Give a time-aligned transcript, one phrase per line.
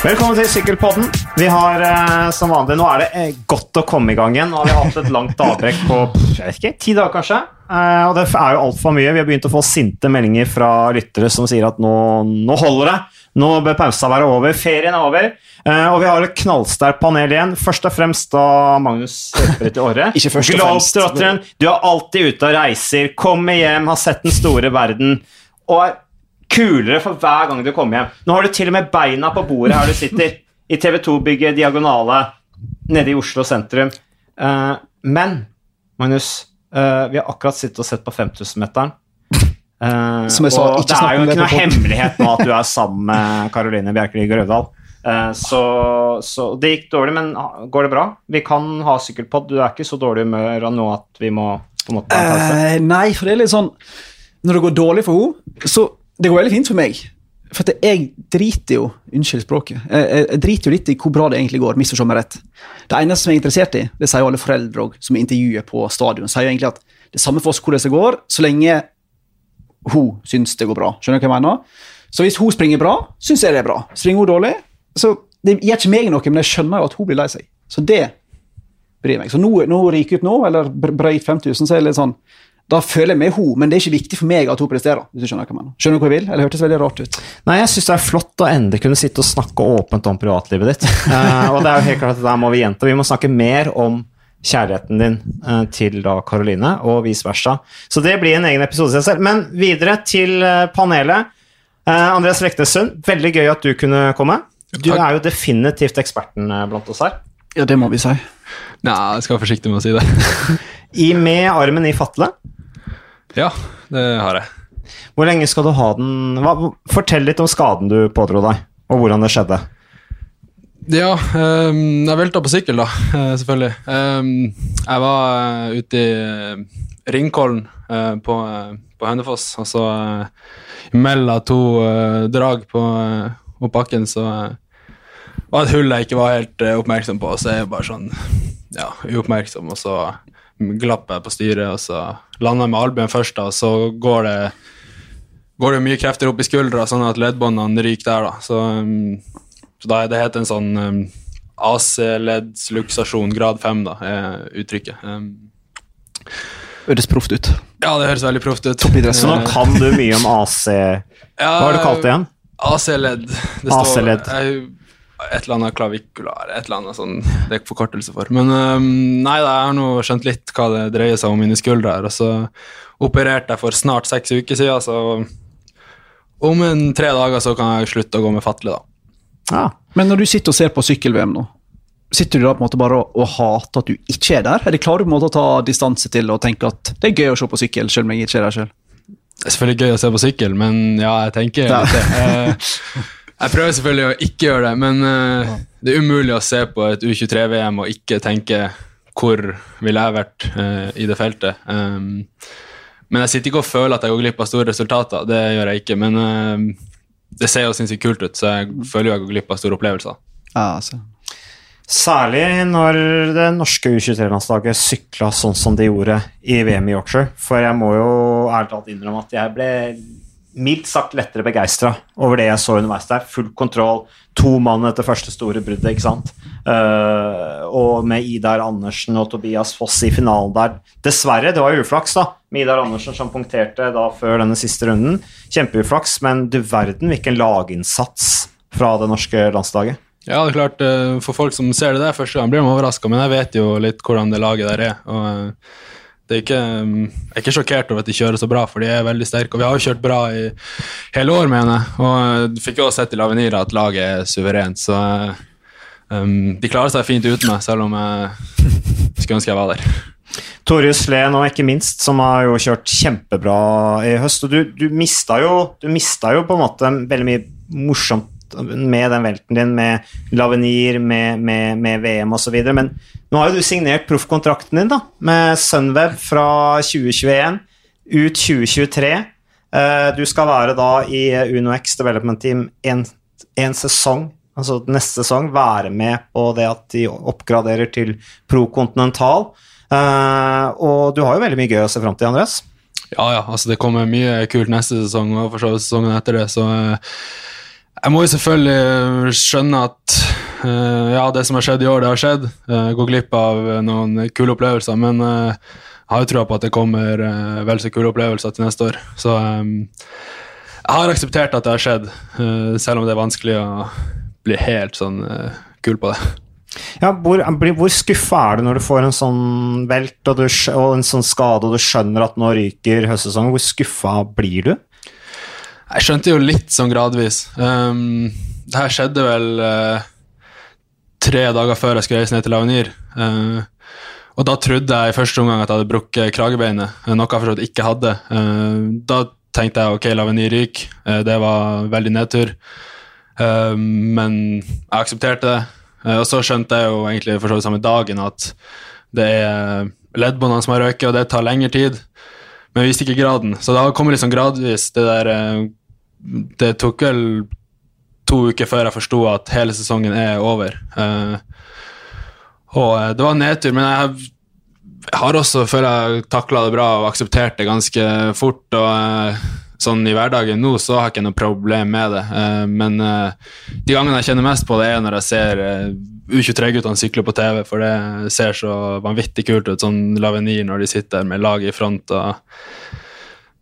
[0.00, 1.10] Velkommen til Sykkelpodden.
[1.36, 4.48] Vi har eh, som vanlig Nå er det eh, godt å komme i gang igjen.
[4.48, 5.98] Nå har vi hatt et langt avbrekk på
[6.38, 7.40] jeg vet ikke, ti dager, kanskje.
[7.68, 9.12] Eh, og det er jo altfor mye.
[9.12, 11.92] Vi har begynt å få sinte meldinger fra lyttere som sier at nå,
[12.24, 12.96] nå holder det.
[13.44, 14.56] Nå bør pausa være over.
[14.56, 15.30] Ferien er over.
[15.68, 17.52] Eh, og vi har et knallsterkt panel igjen.
[17.60, 18.48] Først og fremst da
[18.80, 20.12] Magnus Økberg til Åre.
[20.16, 20.64] Ikke først og
[21.20, 21.56] fremst.
[21.60, 23.12] Du er alltid ute og reiser.
[23.20, 25.18] Kommer hjem, har sett den store verden.
[25.68, 25.98] Og er
[26.50, 28.14] kulere for hver gang du kommer hjem.
[28.26, 30.38] Nå har du til og med beina på bordet her du sitter,
[30.70, 32.20] i TV 2-bygget Diagonale
[32.90, 33.90] nede i Oslo sentrum.
[34.40, 35.40] Uh, men,
[35.98, 36.30] Magnus,
[36.74, 38.92] uh, vi har akkurat sittet og sett på 5000-meteren.
[39.80, 42.52] Uh, Som jeg sa, og ikke det er jo ikke noe hemmelighet nå at du
[42.52, 44.68] er sammen med Karoline Bjerkeli Grøvdal.
[45.00, 45.62] Eh, så,
[46.22, 47.32] så det gikk dårlig, men
[47.72, 48.04] går det bra?
[48.28, 49.48] Vi kan ha sykkelpod.
[49.48, 51.54] Du er ikke så dårlig i humør nå at vi må
[51.86, 52.20] på en måte?
[52.20, 53.70] Eh, nei, for det er litt sånn
[54.44, 55.86] Når det går dårlig for henne, så
[56.20, 57.00] Det går veldig fint for meg.
[57.50, 59.80] For at jeg driter jo Unnskyld språket.
[59.90, 61.78] Jeg, jeg, driter jo litt i hvor bra det egentlig går.
[61.80, 62.36] Misforstå meg rett.
[62.86, 65.66] Det eneste som jeg er interessert i, det sier jo alle foreldre også, som intervjuer
[65.66, 66.78] på stadion, sier jo egentlig at
[67.10, 68.76] det er samme for oss hvordan det går, så lenge
[69.90, 70.92] hun syns det går bra.
[71.00, 71.82] Skjønner du hva jeg mener?
[72.14, 73.80] Så hvis hun springer bra, syns jeg det er bra.
[73.98, 74.52] Springer hun dårlig,
[74.98, 75.14] så
[75.46, 77.46] det gjør ikke meg noe, men jeg skjønner jo at hun blir lei seg.
[77.70, 78.02] Så det
[79.02, 79.30] bryr meg.
[79.32, 82.14] Så nå, nå ryker ut nå, eller br- brøyt 5000, så er det litt sånn
[82.70, 85.02] Da føler jeg med henne, men det er ikke viktig for meg at hun presterer.
[85.10, 85.72] hvis du Skjønner hva jeg mener.
[85.80, 86.28] Skjønner du hva jeg vil?
[86.30, 87.18] Eller hørtes veldig rart ut.
[87.50, 90.70] Nei, jeg syns det er flott å endelig kunne sitte og snakke åpent om privatlivet
[90.70, 90.86] ditt.
[91.10, 92.86] uh, og det er jo helt klart at der må vi gjenta.
[92.86, 94.02] Vi må snakke mer om
[94.46, 97.58] kjærligheten din uh, til da Karoline, og vice versa.
[97.90, 99.24] Så det blir en egen episode i seg selv.
[99.26, 101.34] Men videre til eh, panelet.
[101.88, 104.38] Eh, Andreas Leknessund, veldig gøy at du kunne komme.
[104.78, 107.18] Du er jo definitivt eksperten blant oss her.
[107.58, 108.12] Ja, det må vi si.
[108.86, 110.04] Nei, jeg skal være forsiktig med å si det.
[111.06, 112.30] I Med armen i fatle.
[113.38, 113.50] Ja,
[113.92, 114.48] det har jeg.
[115.14, 116.54] Hvor lenge skal du ha den Hva,
[116.90, 119.60] Fortell litt om skaden du pådro deg, og hvordan det skjedde.
[120.90, 123.74] Ja, um, jeg velta på sykkel, da, eh, selvfølgelig.
[123.84, 124.30] Um,
[124.80, 126.80] jeg var eh, ute i eh,
[127.14, 127.60] Ringkollen
[127.90, 128.36] uh, på,
[128.98, 130.56] på Hønefoss, og så uh,
[130.96, 132.82] mellom to uh, drag på
[133.60, 134.24] opp bakken, så
[135.50, 138.08] var det et hull jeg ikke var helt oppmerksom på, så jeg er bare sånn
[138.74, 139.96] ja, uoppmerksom, og så
[140.80, 142.00] glapp jeg på styret, og så
[142.40, 144.36] landa jeg med albuen først, da, og så går det
[145.60, 148.28] går det mye krefter opp i skuldra, sånn at leddbåndene ryker der.
[148.30, 148.32] da.
[148.44, 149.20] Så, um,
[149.80, 151.00] så da, det heter en sånn um,
[151.60, 155.02] AC-leddsluksasjon grad 5, da, er uttrykket.
[155.04, 155.26] Um,
[156.86, 157.50] Høres proft ut.
[157.84, 158.80] ja, det høres veldig proft ut.
[159.14, 162.24] Så nå kan du mye om AC Hva har du kalt det igjen?
[162.60, 163.26] AC-ledd.
[163.28, 164.30] Det står- AC-ledd.
[165.28, 167.18] Et eller annet klavikular, et eller annet sånn
[167.50, 168.30] det er forkortelse for.
[168.34, 168.86] Men um,
[169.24, 172.08] nei da, jeg har nå skjønt litt hva det dreier seg om inni skuldra her,
[172.08, 172.30] og så
[173.00, 174.96] opererte jeg for snart seks uker siden, så
[176.40, 178.84] om en tre dager så kan jeg slutte å gå med fatle, da.
[179.50, 179.64] Ja.
[179.98, 181.44] Men når du sitter og ser på sykkel-VM nå,
[182.14, 184.62] sitter du da på en måte bare og, og hater at du ikke er der?
[184.66, 187.24] Eller klarer du på en måte å ta distanse til og tenke at det er
[187.24, 188.76] gøy å se på sykkel, selv om jeg ikke er der selv?
[189.40, 192.54] Det er selvfølgelig gøy å se på sykkel, men ja, jeg tenker litt det.
[193.40, 196.84] Jeg prøver selvfølgelig å ikke gjøre det, men uh, det er umulig å se på
[196.90, 198.66] et U23-VM og ikke tenke
[199.16, 199.40] hvor
[199.80, 201.62] ville jeg vært uh, i det feltet.
[201.64, 202.26] Um,
[203.08, 205.72] men jeg sitter ikke og føler at jeg går glipp av store resultater, det gjør
[205.72, 205.96] jeg ikke.
[206.04, 207.00] Men uh,
[207.40, 209.80] det ser jo sinnssykt kult ut, så jeg føler jo jeg går glipp av store
[209.80, 210.20] opplevelser.
[210.52, 211.00] Ja, altså.
[211.90, 212.96] Særlig når
[213.34, 217.32] det norske U23-landslaget sykla sånn som de gjorde i VM i Yorkshire.
[217.40, 218.10] For jeg må jo
[218.52, 219.70] ærlig talt innrømme at jeg ble
[220.52, 223.22] mildt sagt lettere begeistra over det jeg så underveis der.
[223.30, 224.04] Full kontroll,
[224.38, 226.32] to mann etter første store bruddet, ikke sant.
[226.66, 230.76] Uh, og med Idar Andersen og Tobias Foss i finalen der.
[231.06, 232.26] Dessverre, det var uflaks, da.
[232.50, 235.20] Med Idar Andersen som punkterte da før denne siste runden.
[235.50, 238.30] Kjempeuflaks, men du verden hvilken laginnsats
[238.74, 240.00] fra det norske landslaget.
[240.28, 242.68] Ja, det er klart, eh, For folk som ser det der første gang, blir de
[242.68, 244.96] overraska, men jeg vet jo litt hvordan det laget der er.
[245.06, 245.52] og eh,
[246.36, 248.90] er ikke, mm, Jeg er ikke sjokkert over at de kjører så bra, for de
[248.90, 249.54] er veldig sterke.
[249.54, 250.44] Og vi har jo kjørt bra i
[251.16, 251.94] hele år, mener jeg.
[251.98, 255.42] Og eh, du fikk jo også sett i Lavenira at laget er suverent, så eh,
[256.14, 258.30] um, de klarer seg fint uten meg, selv om jeg
[259.20, 259.86] skulle ønske jeg var der.
[260.70, 263.60] Torjus Len og ikke minst, som har jo kjørt kjempebra
[264.06, 264.46] i høst.
[264.46, 267.42] Og du, du, mista jo, jo på en måte veldig mye
[267.88, 272.56] morsomt med den velten din, med Lavenir, med, med, med VM osv.
[272.74, 272.92] Men
[273.30, 276.46] nå har jo du signert proffkontrakten din da, med Sunweb fra
[276.82, 277.60] 2021
[278.10, 279.12] ut 2023.
[279.76, 281.24] Eh, Du skal være da i
[281.58, 287.90] UnoX Development Team en sesong, altså neste sesong, være med på det at de oppgraderer
[287.94, 288.16] til
[288.50, 289.52] Pro Continental.
[289.90, 292.60] Eh, og du har jo veldig mye gøy å se fram til, Andreas.
[293.10, 296.36] Ja, ja, altså det kommer mye kult neste sesong og for så vidt sesongen etter
[296.38, 297.14] det, så eh,
[298.00, 300.18] Jeg må jo selvfølgelig skjønne at
[300.64, 302.50] uh, ja, det som har skjedd i år, det har skjedd.
[302.70, 306.56] Uh, gå glipp av eh, noen kule opplevelser, men uh, jeg har jo trua på
[306.56, 309.00] at det kommer uh, vel så kule opplevelser til neste år.
[309.20, 309.74] Så um,
[310.90, 313.66] jeg har akseptert at det har skjedd, eh, selv om det er vanskelig å
[314.46, 316.30] bli helt sånn eh, kul på det.
[317.02, 317.42] Ja, hvor,
[317.78, 319.42] hvor skuffa er du når du får en sånn
[319.90, 323.52] velt og, du, og en sånn skade, og du skjønner at nå ryker høstsesongen?
[323.54, 324.72] Hvor skuffa blir du?
[325.90, 327.48] Jeg skjønte jo litt sånn gradvis.
[327.58, 328.30] Um,
[328.70, 330.06] det her skjedde vel uh,
[331.22, 332.92] tre dager før jeg skulle reise ned til Lavenir.
[333.16, 333.66] Uh,
[334.38, 337.42] og da trodde jeg i første omgang at jeg hadde brukket kragebeinet, eh, noe jeg
[337.42, 338.14] for så ikke hadde.
[338.30, 339.24] Uh, da
[339.56, 340.86] tenkte jeg ok, Lavenir ryker.
[341.04, 342.54] Eh, det var veldig nedtur.
[343.40, 345.58] Eh, men jeg aksepterte det.
[346.04, 348.52] Eh, og så skjønte jeg jo egentlig for så vidt samme dagen at
[349.16, 351.98] det er leddbåndene som har røket, og det tar lengre tid.
[352.70, 354.90] Men jeg visste ikke graden, så kommet litt sånn gradvis.
[354.94, 355.64] Det der eh,
[356.60, 357.22] Det tok vel
[358.28, 360.76] to uker før jeg forsto at hele sesongen er over.
[360.96, 361.38] Eh,
[362.78, 364.30] og eh, det var en nedtur, men jeg,
[365.16, 368.06] har også, føler jeg, takla det bra og akseptert det ganske
[368.38, 368.66] fort.
[368.76, 369.42] og eh,
[369.80, 373.32] Sånn i hverdagen nå så har jeg ikke noe problem med det, Uh, men uh,
[373.86, 375.86] de gangene jeg kjenner mest på det, er når jeg ser eh,
[376.30, 380.90] U23-guttene sykle på TV, for det ser så vanvittig kult ut, sånn Lavenir når de
[380.92, 382.12] sitter med laget i front.
[382.12, 383.00] og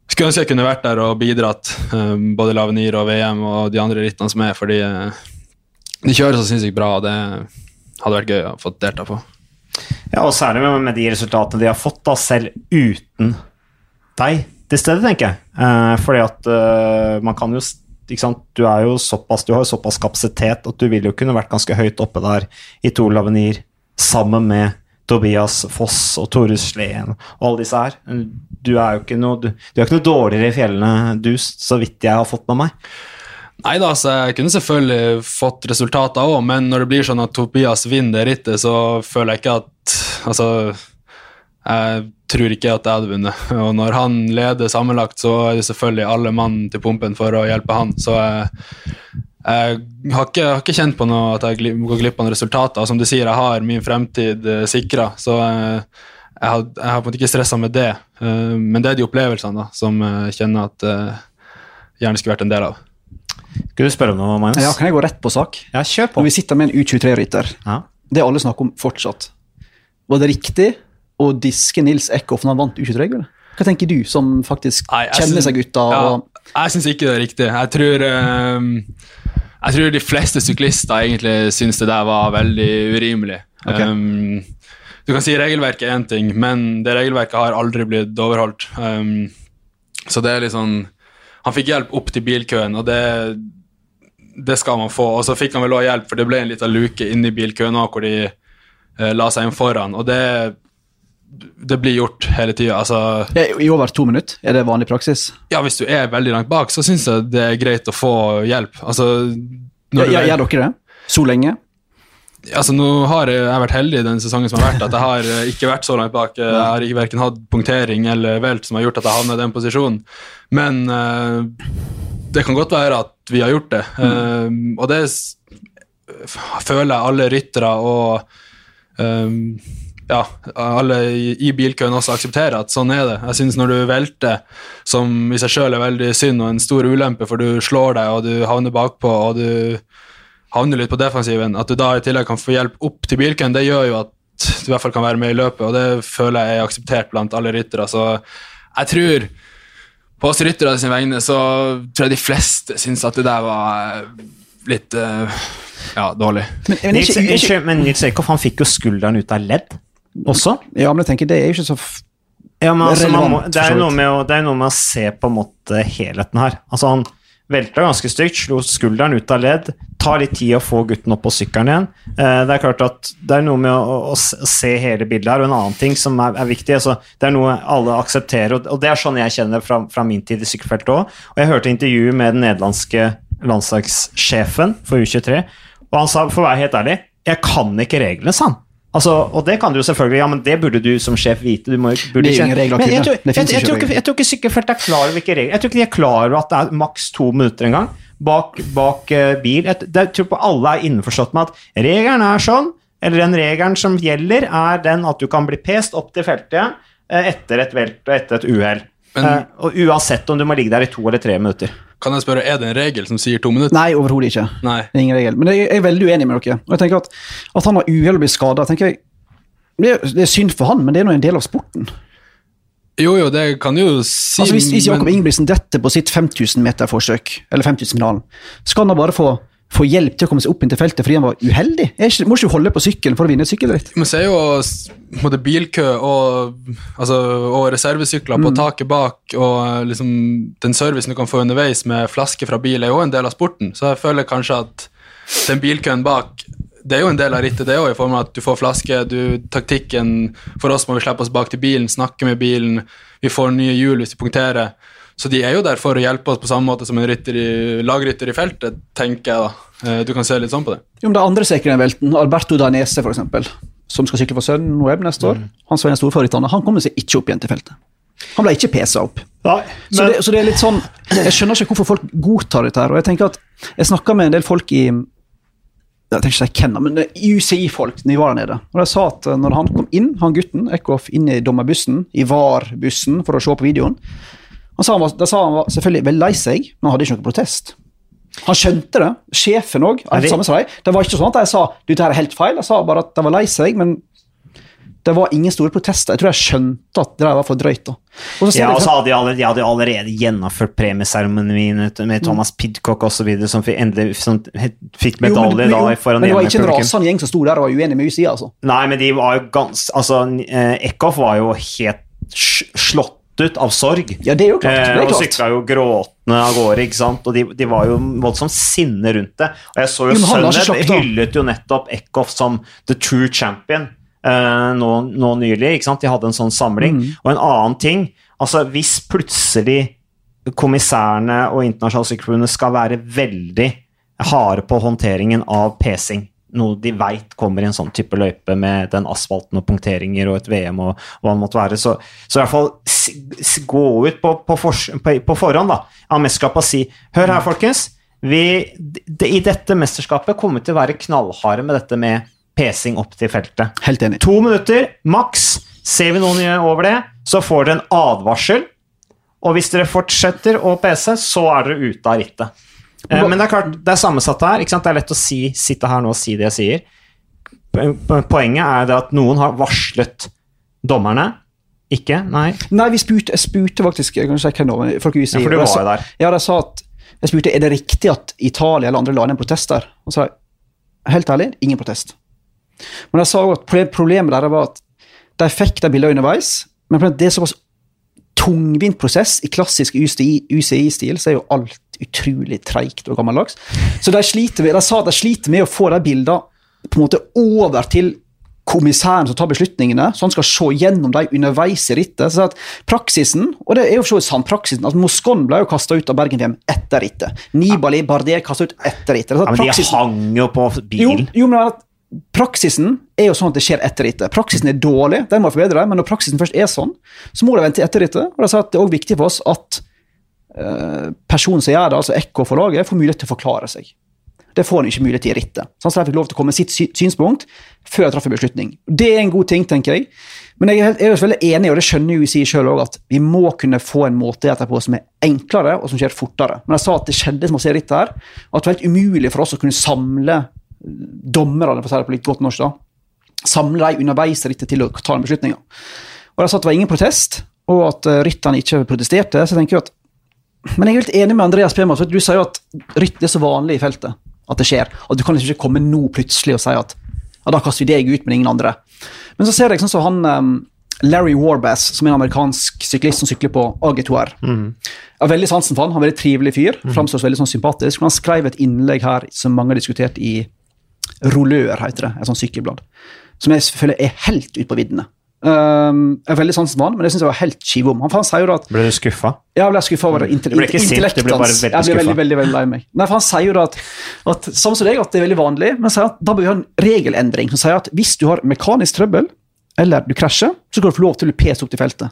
[0.09, 3.81] Skulle ønske jeg kunne vært der og bidratt, eh, både Lavenir og VM og de
[3.83, 5.25] andre rittene som er, fordi eh,
[6.05, 7.17] de kjører så sinnssykt bra, og det
[7.99, 9.19] hadde vært gøy å få delta på.
[10.13, 13.35] Ja, og særlig med, de resultatene de har fått, da, selv uten
[14.19, 15.41] deg til stede, tenker jeg.
[15.59, 17.63] Eh, fordi at eh, man kan jo?
[18.09, 21.75] Du, jo såpass, du har jo såpass kapasitet at du ville jo kunne vært ganske
[21.77, 22.47] høyt oppe der
[22.81, 23.59] i to Lavenir
[24.01, 24.79] sammen med
[25.09, 27.97] Tobias Foss og Tore Sleen og alle disse her.
[28.65, 32.05] Du er jo ikke noe, du, du ikke noe dårligere i fjellene, du, så vidt
[32.05, 32.91] jeg har fått med meg.
[33.65, 37.33] Nei da, så jeg kunne selvfølgelig fått resultater òg, men når det blir sånn at
[37.35, 38.75] Tobias vinner det rittet, så
[39.07, 39.75] føler jeg ikke at
[40.29, 40.45] Altså,
[41.65, 43.43] jeg tror ikke at jeg hadde vunnet.
[43.65, 47.47] Og når han leder sammenlagt, så er det selvfølgelig alle mann til pumpen for å
[47.49, 47.95] hjelpe han.
[48.01, 49.79] Så jeg, jeg
[50.13, 52.87] har, ikke, har ikke kjent på noe at jeg går glipp av noen resultater.
[52.91, 56.03] Som du sier, jeg har min fremtid uh, sikra, så eh,
[56.39, 57.93] jeg, har, jeg har på en måte ikke stressa med det.
[58.19, 62.45] Uh, men det er de opplevelsene da, som jeg kjenner at jeg gjerne skulle vært
[62.49, 62.83] en del av.
[63.73, 64.63] Skal du spørre om noe, Magnus?
[64.63, 65.63] Ja, kan jeg gå rett på sak?
[65.73, 66.21] Ja, kjør på.
[66.21, 67.81] Når vi sitter med en U23-rytter, Ja.
[68.11, 69.31] det alle snakker om fortsatt,
[70.09, 70.73] var det riktig
[71.19, 73.35] å diske Nils Eckhoff når han vant U23-gullet?
[73.59, 75.83] Hva tenker du, som faktisk Nei, kjenner seg gutta?
[75.91, 77.49] Ja, og jeg syns ikke det er riktig.
[77.49, 78.05] Jeg tror,
[78.59, 78.71] um,
[79.59, 83.41] jeg tror de fleste syklister egentlig syns det der var veldig urimelig.
[83.65, 83.85] Okay.
[83.85, 84.45] Um,
[85.09, 88.69] du kan si regelverket er én ting, men det regelverket har aldri blitt overholdt.
[88.77, 89.31] Um,
[90.09, 90.87] så det er litt sånn
[91.45, 93.01] Han fikk hjelp opp til bilkøen, og det,
[94.45, 95.07] det skal man få.
[95.17, 97.79] Og så fikk han vel også hjelp, for det ble en liten luke inni bilkøen
[97.79, 99.97] òg, hvor de uh, la seg inn foran.
[99.97, 100.19] Og det,
[101.69, 102.79] det blir gjort hele tida.
[102.81, 104.39] Altså, I over to minutter?
[104.43, 105.29] Er det vanlig praksis?
[105.53, 108.45] ja, hvis du er veldig langt bak, så syns jeg det er greit å få
[108.49, 108.81] hjelp.
[108.83, 109.09] Altså,
[109.93, 110.75] Ja, du ja, gjør dere det?
[111.09, 111.57] Så lenge?
[112.55, 115.03] altså nå har jeg, jeg har vært heldig den sesongen som har vært, at jeg
[115.03, 116.37] har eh, ikke vært så langt bak.
[116.39, 119.43] Jeg har ikke verken hatt punktering eller velt som har gjort at jeg havnet i
[119.43, 119.99] den posisjonen.
[120.55, 121.43] Men uh,
[122.33, 123.83] det kan godt være at vi har gjort det.
[124.05, 124.47] Eh,
[124.79, 125.03] og det
[126.29, 129.37] føler jeg alle ryttere og eh,
[130.09, 130.23] ja,
[130.57, 133.17] alle i, bilkøen også aksepterer at sånn er det.
[133.29, 134.45] Jeg synes når du velter,
[134.89, 138.13] som i seg sjøl er veldig synd og en stor ulempe, for du slår deg
[138.15, 139.51] og du havner bakpå og du
[140.57, 143.53] havner litt på defensiven, at du da i tillegg kan få hjelp opp til bilkøen,
[143.53, 144.15] det gjør jo at
[144.49, 147.13] du i hvert fall kan være med i løpet, og det føler jeg er akseptert
[147.13, 147.89] blant alle ryttere.
[147.91, 149.29] Så jeg tror
[150.19, 151.39] på oss ryttere sin vegne så
[151.93, 154.25] tror jeg de fleste syns at det der var eh,
[154.71, 155.43] litt eh,
[155.95, 156.47] ja, dårlig.
[156.71, 159.77] Men, men, ikke, ikke, men Nils Eikhoff han fikk jo skulderen ut av ledd
[160.27, 160.59] også.
[160.79, 161.79] ja, men jeg tenker, det er jo ikke så
[162.59, 164.75] Ja, men altså, man må, det, er noe med å, det er noe med å
[164.75, 166.59] se på en måte helheten her.
[166.73, 167.05] Altså Han
[167.49, 169.71] velta ganske stygt, slo skulderen ut av ledd.
[169.99, 171.87] Tar litt tid å få gutten opp på sykkelen igjen.
[172.13, 175.33] Eh, det er klart at det er noe med å, å å, se hele bildet
[175.33, 176.77] her, og en annen ting som er, er viktig.
[176.77, 180.05] Altså, det er noe alle aksepterer, og, og det er sånn jeg kjenner fra, fra
[180.07, 181.19] min tid i sykkelfeltet òg.
[181.35, 183.11] Og jeg hørte intervju med den nederlandske
[183.49, 185.43] landslagssjefen for U23,
[185.89, 186.99] og han sa for å være helt ærlig,
[187.29, 188.61] jeg kan ikke reglene, sa han.
[188.99, 191.71] Altså, og det kan du jo selvfølgelig, ja, men det burde du som sjef vite.
[191.71, 193.77] Du må, burde Det ikke- ingen regler Men jeg tror- Det jeg, jeg, ikke tror
[193.77, 193.95] ikke, regler.
[193.95, 196.39] jeg tror ikke er klar over hvilke regler Jeg tror ikke de er klar over
[196.39, 197.89] at det er maks to minutter en gang
[198.21, 199.65] bak, bak uh, bil.
[199.69, 203.37] Jeg, det, jeg tror på alle er innforstått med at regelen er sånn, eller den
[203.39, 206.75] regelen som gjelder, er den at du kan bli pest opp til feltet
[207.09, 208.83] eh, etter et velt og etter et uhell.
[209.17, 211.71] Men uh, og uansett om du må ligge der i to eller tre minutter.
[212.01, 213.75] kan jeg spørre, er det en regel som sier to minutter?
[213.75, 214.45] Nei, overhodet ikke.
[214.63, 214.81] Nei.
[214.93, 215.39] Det er ingen regel.
[215.39, 216.61] Men jeg er veldig uenig med dere.
[216.67, 217.09] Og jeg tenker at,
[217.59, 218.99] at han har uhell og blir skada, det er,
[220.03, 221.89] det er synd for han, men det er nå en del av sporten.
[222.99, 226.11] Jo, jo, det kan jo si Altså Hvis, hvis Jakob men- Ingebrigtsen detter på sitt
[226.11, 228.23] 5000 meter-forsøk, eller 5000-finalen,
[228.67, 229.29] skal han da bare få,
[229.73, 231.89] få hjelp til å komme seg opp inn til feltet fordi han var uheldig?
[231.99, 233.91] Jeg ikke, må ikke holde på sykkelen for å vinne et sykkelritt?
[233.95, 234.39] Vi så er jo
[235.23, 236.55] måte, bilkø og,
[236.97, 237.19] altså,
[237.53, 238.47] og reservesykler Mm.
[238.49, 240.09] på taket bak, og liksom,
[240.65, 243.33] den servicen du kan få underveis med flaske fra bil, er jo en del av
[243.37, 243.75] sporten.
[243.77, 244.89] Så jeg føler kanskje at
[245.49, 246.47] den bilkøen bak
[246.89, 248.57] det er jo en del av rittet, det òg, i form av at du får
[248.57, 249.03] flaske.
[249.11, 252.79] du, Taktikken For oss må vi slippe oss bak til bilen, snakke med bilen.
[253.21, 254.71] Vi får nye hjul hvis vi punkterer.
[255.19, 257.35] Så de er jo der for å hjelpe oss på samme måte som en rytter
[257.35, 257.47] i,
[257.83, 259.49] lagrytter i feltet, tenker jeg da.
[259.91, 260.81] Eh, Du kan se litt sånn på det.
[261.03, 261.45] Jo, men det er andre
[261.79, 263.49] velten, Alberto Danese eksempel,
[263.91, 266.45] som skal sykle for sønnen Web neste år, han som er en stor favoritt, han
[266.45, 267.75] han kommer seg ikke opp igjen til feltet.
[268.37, 269.21] Han ble ikke pesa opp.
[269.47, 272.81] Nei, Så det, så det er litt sånn, Jeg skjønner ikke hvorfor folk godtar dette.
[272.81, 273.39] her, og Jeg tenker at,
[273.77, 274.91] jeg snakka med en del folk i
[276.09, 278.61] jeg tenker ikke jeg men UCI-folk når de var der nede.
[278.73, 282.07] Og de sa at eh, når han kom inn, han gutten, Eckhoff, inn i dommerbussen,
[282.17, 283.99] i VAR-bussen, for å se på videoen
[284.85, 287.17] sa han var, Da sa han var selvfølgelig veldig lei seg, men han hadde ikke
[287.19, 287.75] noen protest.
[288.47, 289.17] Han skjønte det.
[289.35, 290.05] Sjefen òg.
[290.05, 290.31] Det-
[290.85, 292.55] Det var ikke sånn at jeg sa du, dette her er helt feil.
[292.57, 294.03] Jeg sa bare at de var lei seg, men
[295.05, 296.13] det var ingen store protester.
[296.13, 297.85] Jeg tror jeg skjønte at det var for drøyt.
[297.85, 297.93] da.
[298.43, 302.23] Og så Ja, jeg- og så hadde de allerede, jeg hadde allerede gjennomført premieseremonien med
[302.23, 306.35] Thomas Pidcock osv., som fikk, endelig som fikk Jo, men- medalje da foran men det
[306.35, 308.53] var ikke en rasende gjeng som sto der og var uenig med UCI, altså.
[308.63, 311.99] Nei, men de var jo ganske Altså, eh, Eckhoff var jo helt
[312.35, 314.11] slått ut av sorg.
[314.27, 314.75] Ja, det er jo klart.
[314.75, 315.23] Det Eh, er og klart.
[315.23, 317.27] sykla jo gråtende av gårde, ikke sant.
[317.27, 319.51] Og de, de var jo voldsomt sinne rundt det.
[319.77, 323.89] Og jeg så jo, Sønnet hyllet jo nettopp Eckhoff som the true champion
[324.25, 326.01] eh, nå, nå nylig, ikke sant.
[326.03, 326.99] De hadde en sånn samling.
[326.99, 327.13] Mm.
[327.25, 328.09] Og en annen ting,
[328.41, 329.95] altså hvis plutselig
[330.57, 333.69] kommissærene og Internasjonale Sykkelforbundet skal være veldig
[334.31, 336.25] harde på håndteringen av pesing,
[336.57, 340.39] noe de veit kommer i en sånn type løype med den asfalten og punkteringer og
[340.41, 342.71] et VM og hva det måtte være, så, så i hvert fall
[343.69, 346.83] gå ut på, på, for, på, på forhånd da, av mesterskapet og si
[347.17, 347.89] Hør her, folkens.
[348.21, 348.43] Vi,
[348.79, 353.15] de, I dette mesterskapet kommer vi til å være knallharde med dette med pesing opp
[353.19, 353.79] til feltet.
[353.87, 354.21] Helt enig.
[354.25, 355.51] To minutter, maks.
[355.89, 358.67] Ser vi noen over det, så får dere en advarsel.
[359.47, 362.65] Og hvis dere fortsetter å pese, så er dere ute av rittet.
[363.11, 364.65] Eh, men det er klart, det er sammensatt her.
[364.65, 366.81] Det er lett å si, sitte her nå og si det jeg sier.
[367.73, 370.27] Po- po- Poenget er det at noen har varslet
[370.87, 371.29] dommerne.
[371.95, 372.19] Ikke?
[372.29, 372.51] Nei.
[372.75, 375.39] Nei, vi spurte, jeg spurte faktisk jeg kan det var, folk i UCI.
[375.39, 376.03] Ja, for du var jo der.
[376.21, 376.83] Ja, de sa at
[377.23, 379.87] Jeg spurte er det riktig at Italia eller andre la ned en protest der.
[380.07, 380.35] Og sa jeg,
[381.11, 382.13] helt ærlig, ingen protest.
[383.11, 384.79] Men de sa òg at problemet der var at
[385.41, 387.55] de fikk de bildene underveis, men det er såpass
[388.39, 389.41] tungvint prosess.
[389.43, 393.59] I klassisk UCI-stil så er jo alt utrolig treigt og gammeldags.
[394.05, 396.41] Så de, sliter, de sa de sliter med å få de bildene
[396.89, 398.15] på en måte over til
[398.69, 402.35] kommissæren som tar beslutningene, så han skal se gjennom dem underveis i rittet.
[402.35, 402.57] Så at
[402.89, 406.19] praksisen, og det er jo for sant, praksisen, at Moscon ble jo kasta ut av
[406.19, 407.49] Bergen-VM etter rittet.
[407.57, 409.39] Nibali Bardet kasta ut etter rittet.
[409.41, 411.29] Ja, men men de hang jo på bilen.
[411.35, 411.85] jo, men at
[412.33, 414.33] praksisen er jo sånn at det skjer etter rittet.
[414.33, 416.95] Praksisen er dårlig, den må forbedre, men når praksisen først er sånn,
[417.37, 418.33] så må det vente etter rittet.
[418.37, 419.81] Og de sa at det er også viktig for oss at
[421.31, 423.91] personen som gjør det, altså Ekko forlaget, får mulighet til å forklare seg.
[424.59, 425.71] Det får han ikke mulighet til i rittet.
[425.79, 427.45] Sånn han fikk lov til å komme med sitt synspunkt
[427.87, 428.73] før jeg traff en beslutning.
[428.91, 430.09] Det er en god ting, tenker jeg.
[430.59, 433.21] Men jeg er, jo veldig enig, og det skjønner jo UCI sjøl òg, at vi
[433.23, 436.59] må kunne få en måte etterpå som er enklere, og som skjer fortere.
[436.67, 438.89] Men jeg sa at det skjedde som å se rittet her, at det var helt
[438.89, 440.41] umulig for oss å kunne samle
[440.79, 444.83] dommerne, for å si det på litt godt norsk, da, samle dem underveis rittet til
[444.83, 445.61] å ta den beslutninga.
[446.35, 449.45] Og jeg sa at det var ingen protest, og at uh, rytterne ikke protesterte.
[449.45, 449.93] Så jeg tenker at
[450.77, 452.61] Men jeg er helt enig med Andreas Pema, du sier jo at
[453.01, 454.19] rytt er så vanlig i feltet.
[454.49, 454.89] At det skjer.
[454.89, 457.93] At du kan liksom ikke komme nå plutselig og si at ja, da kaster vi
[457.93, 458.75] deg ut, men ingen andre.
[459.39, 460.51] Men så ser jeg sånn som han um,
[461.07, 464.35] Larry Warbass, som er en amerikansk syklist som sykler på AG2R.
[464.83, 466.81] Jeg har veldig sansen for han, han er en veldig trivelig fyr.
[466.97, 468.03] Framstår veldig sånn sympatisk.
[468.03, 470.41] Han skrev et innlegg her som mange har diskutert i
[471.25, 472.13] Rolør, heter det.
[472.21, 472.83] Et sånt sykkelblad.
[473.43, 475.07] Som jeg selvfølgelig er helt ute på viddene.
[475.39, 478.01] Um, jeg er veldig sans han, men det syns jeg var helt kivom.
[478.03, 479.37] Han, han sier jo da at Ble du skuffa?
[479.55, 481.71] jeg ble skuffa over inte, Du ble ikke sint, du ble bare veldig skuffa.
[481.77, 482.87] Jeg ble veldig, veldig, veldig lei meg.
[482.91, 483.79] Nei, for Han sier jo da at,
[484.35, 486.57] at som deg, at det er veldig vanlig, men sier at da bør vi ha
[486.57, 489.31] en regelendring som sier at hvis du har mekanisk trøbbel,
[489.79, 492.11] eller du krasjer, så skal du få lov til å pese opp til feltet.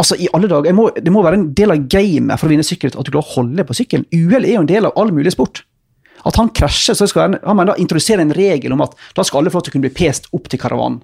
[0.00, 2.64] Altså, i alle dager, må, Det må være en del av gamet for å vinne
[2.64, 4.08] sykkelritt at du klarer å holde på sykkelen.
[4.16, 5.64] Uhell er jo en del av all mulig sport.
[6.26, 9.42] At han krasjer, så skal han, han mener introdusere en regel om at da skal
[9.42, 11.00] alle få lov til å kunne bli pest opp til karavanen.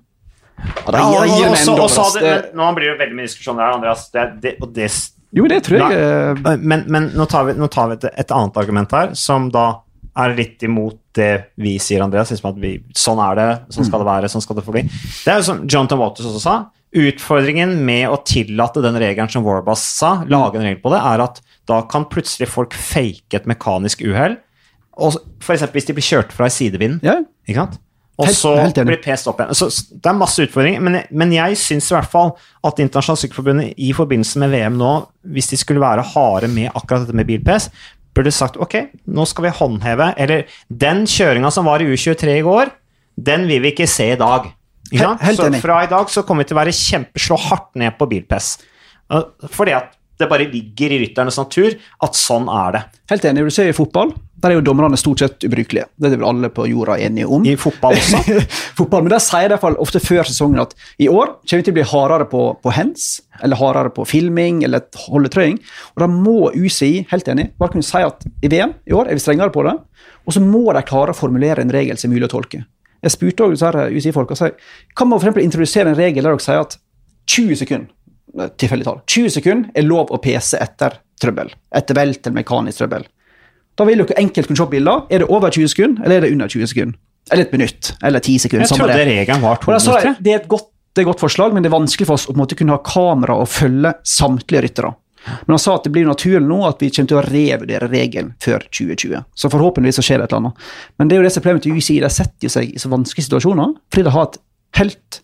[0.59, 3.17] Ja, da Ja, og- gir og så- og hadde- det- men Nå blir det veldig
[3.17, 4.11] mye diskusjon der, Andreas.
[4.11, 4.91] Det, det, og det
[5.35, 8.29] Jo, det tror jeg Da, Men, men nå tar vi, nå tar vi et, et
[8.31, 9.81] annet argument her, som da
[10.15, 12.31] er litt imot det vi sier, Andreas.
[12.31, 14.83] Liksom at vi, sånn er det, sånn skal det være, sånn skal det forbli.
[15.25, 16.57] Det er jo som Jonathan Waters også sa.
[16.95, 21.23] Utfordringen med å tillate den regelen som Warbass sa, lage en regel på det, er
[21.25, 24.37] at da kan plutselig folk fake et mekanisk uhell.
[25.01, 25.63] Og F.eks.
[25.73, 27.01] hvis de blir kjørt fra i sidevinden.
[27.03, 27.23] Ja.
[27.49, 27.79] Ikke sant?
[28.23, 29.57] Og Helt- så helt blir pest opp igjen.
[29.59, 33.65] Så det er masse utfordringer, men, men jeg syns i hvert fall at Internasjonalt Sykkelforbund
[33.75, 34.93] i forbindelse med VM nå,
[35.35, 37.69] hvis de skulle være harde med akkurat dette med bil-PS,
[38.15, 38.77] burde sagt ok,
[39.09, 42.73] nå skal vi håndheve Eller den kjøringa som var i U23 i går,
[43.17, 44.51] den vil vi ikke se i dag.
[44.93, 45.15] Ja?
[45.35, 48.55] Så fra i dag så kommer vi til å være kjempeslå hardt ned på bil-PS.
[49.13, 51.73] Uh, Fordi at det bare ligger i rytternes natur
[52.05, 52.83] at sånn er det.
[53.13, 53.47] Helt enig.
[53.49, 55.87] Du ser i fotball, der er jo dommerne stort sett ubrukelige.
[55.97, 57.45] Det er vel alle på jorda enige om.
[57.47, 58.21] I fotball også.
[58.79, 61.63] fotball, Men der sier de i hvert fall ofte før sesongen at i år kommer
[61.63, 63.07] vi til å bli hardere på, på hands,
[63.43, 65.61] eller hardere på filming eller holdetrøying.
[65.95, 69.19] Og da må UCI, helt enig, bare kunne si at i VM i år er
[69.19, 69.79] vi strengere på det.
[70.27, 72.65] Og så må de klare å formulere en regel som er mulig å tolke.
[73.03, 74.53] Jeg spurte også UCI-folka og sa
[74.99, 76.77] kan man for introdusere en regel der dere sier at
[77.31, 77.91] 20 sekunder
[78.61, 81.53] tilfeldig tall, 20 sekunder er lov å pese etter trøbbel.
[81.75, 83.07] Etter velt eller mekanisk trøbbel.
[83.79, 85.07] Da vil dere enkelt kunne se bilder.
[85.13, 86.99] Er det over 20 sekunder, eller er det under 20 sekunder?
[87.31, 88.67] Eller et minutt, eller 10 sekunder.
[88.67, 89.07] Jeg trodde det.
[89.07, 90.17] regelen var to minutter.
[90.19, 92.27] det er et godt, det er et godt forslag, men det er vanskelig for oss
[92.29, 94.93] å måte kunne ha kamera og følge samtlige ryttere.
[95.23, 98.33] Men han sa at det blir naturlig nå at vi kommer til å revurdere regelen
[98.43, 99.23] før 2020.
[99.39, 100.71] Så forhåpentligvis så skjer det et eller annet.
[100.99, 102.91] Men det er jo det som er problemet til UCI, de setter seg i så
[102.93, 104.41] vanskelige situasjoner fordi de har et
[104.81, 105.21] helt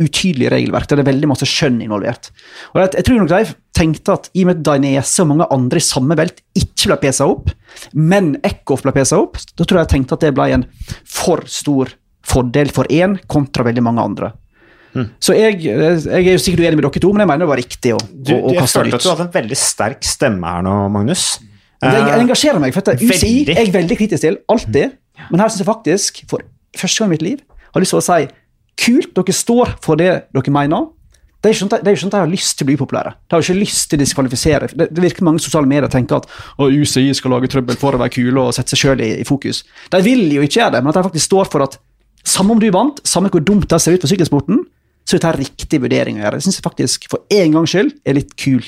[0.00, 2.30] utydelig regelverk der det er veldig masse skjønn involvert.
[2.74, 5.48] Og jeg, jeg tror nok de tenkte at i og med at Dainese og mange
[5.54, 7.50] andre i samme velt ikke ble pesa opp,
[7.96, 10.66] men Eckhoff ble pesa opp, da tror jeg jeg tenkte at det ble en
[11.08, 11.94] for stor
[12.30, 14.32] fordel for én kontra veldig mange andre.
[15.22, 17.60] Så jeg, jeg er jo sikkert uenig med dere to, men jeg mener det var
[17.60, 20.08] riktig å, Du, å, å jeg kaste følte det at du hadde en veldig sterk
[20.08, 21.26] stemme her nå, Magnus.
[21.80, 23.54] Det jeg engasjerer meg, for UCI veldig.
[23.54, 24.98] er jeg veldig kritisk til, alltid.
[25.30, 26.44] Men her syns jeg faktisk, for
[26.76, 28.26] første gang i mitt liv, har lyst til å si
[28.80, 30.88] kult, dere står for det dere mener.
[31.40, 33.14] Det er er ikke sånn at de har lyst til å bli populære.
[33.16, 34.66] De har ikke lyst til å diskvalifisere.
[34.76, 36.26] Det, det virker mange sosiale medier tenker at
[36.60, 39.62] UCI skal lage trøbbel for å være kule og sette seg sjøl i, i fokus.
[39.88, 41.78] De vil jo ikke gjøre det, men at de faktisk står for at
[42.28, 44.60] samme om du vant, samme hvor dumt det ser ut for sykkelsporten,
[45.08, 46.36] så er dette riktig vurdering å gjøre.
[46.36, 48.60] Det syns jeg faktisk for en gangs skyld er litt kul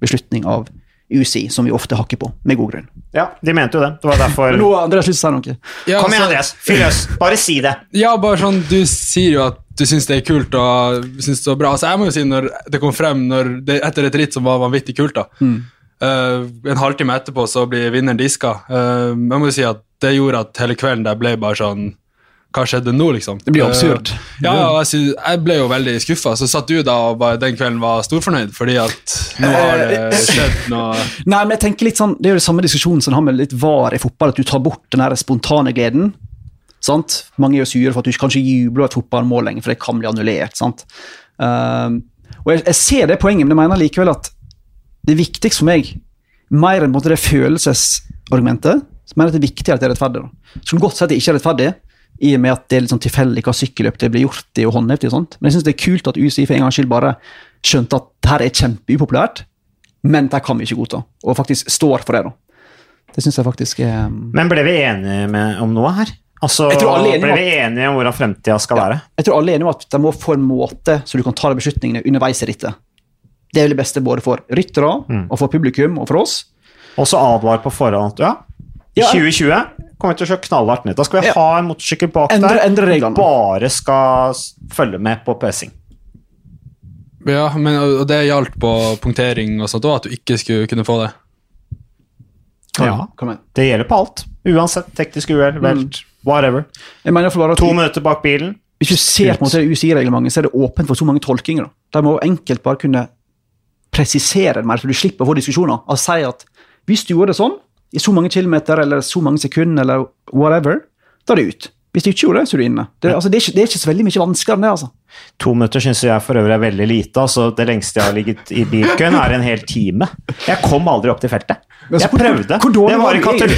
[0.00, 0.70] beslutning av
[1.10, 2.86] UCI, som vi ofte hakker på, med god grunn.
[3.16, 3.90] Ja, de mente jo det.
[4.02, 5.56] Det var derfor nå har Andreas lyst til å si noe.
[5.90, 6.52] Ja, Kom igjen, altså- Andreas.
[6.66, 7.00] Fyr løs.
[7.20, 7.74] Bare si det.
[7.98, 11.48] Ja, bare sånn, Du sier jo at du syns det er kult og syns det
[11.54, 11.74] var bra.
[11.74, 14.44] Altså, jeg må jo si når det kom frem når det, etter et ritt som
[14.44, 15.24] var vanvittig kult, da.
[15.40, 16.42] eh,
[16.74, 18.58] en halvtime etterpå så blir vinneren diska.
[18.68, 21.90] Uh, jeg må jo si at det gjorde at hele kvelden der ble bare sånn
[22.50, 23.38] Hva skjedde nå, liksom?
[23.44, 24.10] Det blir absurd.
[24.10, 26.32] Eh, ja, ja jeg, jeg ble jo veldig skuffa.
[26.38, 30.00] Så satt du da og bare den kvelden var storfornøyd fordi at nå har det
[30.24, 30.96] skjedd noe
[31.30, 33.38] Nei, men jeg tenker litt sånn, Det er jo det samme diskusjonen som har med
[33.38, 36.10] litt var i fotball, at du tar bort den der spontane gleden.
[36.82, 37.20] Sant?
[37.38, 40.00] Mange er jo sure for at du kanskje jubler et fotballmål lenger, for det kan
[40.00, 40.56] bli annullert.
[40.58, 40.82] sant?
[41.42, 42.00] Ehm,
[42.40, 44.32] og jeg, jeg ser det poenget, men jeg mener likevel at
[45.06, 45.92] det viktigste for meg,
[46.50, 49.82] mer enn på en måte det følelsesargumentet, så mener jeg at det er viktig at
[49.82, 50.24] det er rettferdig.
[50.24, 50.80] da.
[50.82, 51.70] Godt si at det ikke er rettferdig,
[52.20, 54.66] i og med at det er litt sånn tilfeldig hva sykkelløp det blir gjort i
[54.68, 55.36] og håndhevet i og sånt.
[55.40, 57.14] Men jeg syns det er kult at UCI for en gangs skyld bare
[57.64, 59.42] skjønte at det her er kjempeupopulært,
[60.04, 62.22] men det kan vi ikke godta, og faktisk står for det.
[62.28, 62.32] da.
[63.16, 66.12] Det syns jeg faktisk er Men ble vi enige med, om noe her?
[66.40, 69.00] Altså, ble vi enige om hvordan fremtida skal være?
[69.18, 71.36] Jeg tror alle er enige om at de må få en måte så du kan
[71.36, 72.78] ta de beslutningene underveis i rittet.
[73.52, 74.92] Det er vel det beste både for ryttere,
[75.26, 76.38] og for publikum og for oss.
[76.96, 78.32] Og så advar på forhånd at ja,
[78.96, 79.10] i Ja.
[79.10, 80.96] 2020 kommer til å kjøre knallhardt ned.
[80.98, 81.34] Da skal vi Ja.
[81.36, 83.14] ha en motorsykkel bak Endre- der endre reglene.
[83.16, 84.34] bare skal
[84.72, 85.70] følge med på pesing.
[87.28, 88.70] Ja, men, og det gjaldt på
[89.02, 91.12] punktering og sånt òg, at du ikke skulle kunne få det.
[92.80, 94.24] Ja, Kom det gjelder på alt.
[94.48, 96.64] Uansett teknisk uhell, velt, whatever.
[97.04, 98.54] Jeg mener i bare at To minutter bak bilen.
[98.80, 101.66] Hvis du ser på det UCI-reglementet, så er det åpent for så mange tolkinger.
[101.92, 102.00] da.
[102.00, 103.08] De må enkelt bare kunne
[103.92, 105.82] presisere det mer, så du slipper å få diskusjoner.
[105.86, 106.44] Og si at
[106.88, 107.58] hvis du gjorde det sånn,
[107.92, 110.82] i så mange kilometer eller så mange sekunder eller whatever,
[111.26, 111.70] da er det ut.
[111.90, 112.84] Hvis du ikke gjorde det, så er du inne.
[113.02, 114.70] Det, altså, det, er, ikke, det er ikke så veldig mye vanskeligere enn det.
[114.70, 114.88] altså.
[115.42, 117.24] To minutter syns jeg for øvrig er veldig lite.
[117.24, 120.06] altså Det lengste jeg har ligget i bilkøen, er en hel time.
[120.46, 121.64] Jeg kom aldri opp til feltet.
[122.06, 122.60] Jeg prøvde.
[122.94, 123.56] Det var i Katal-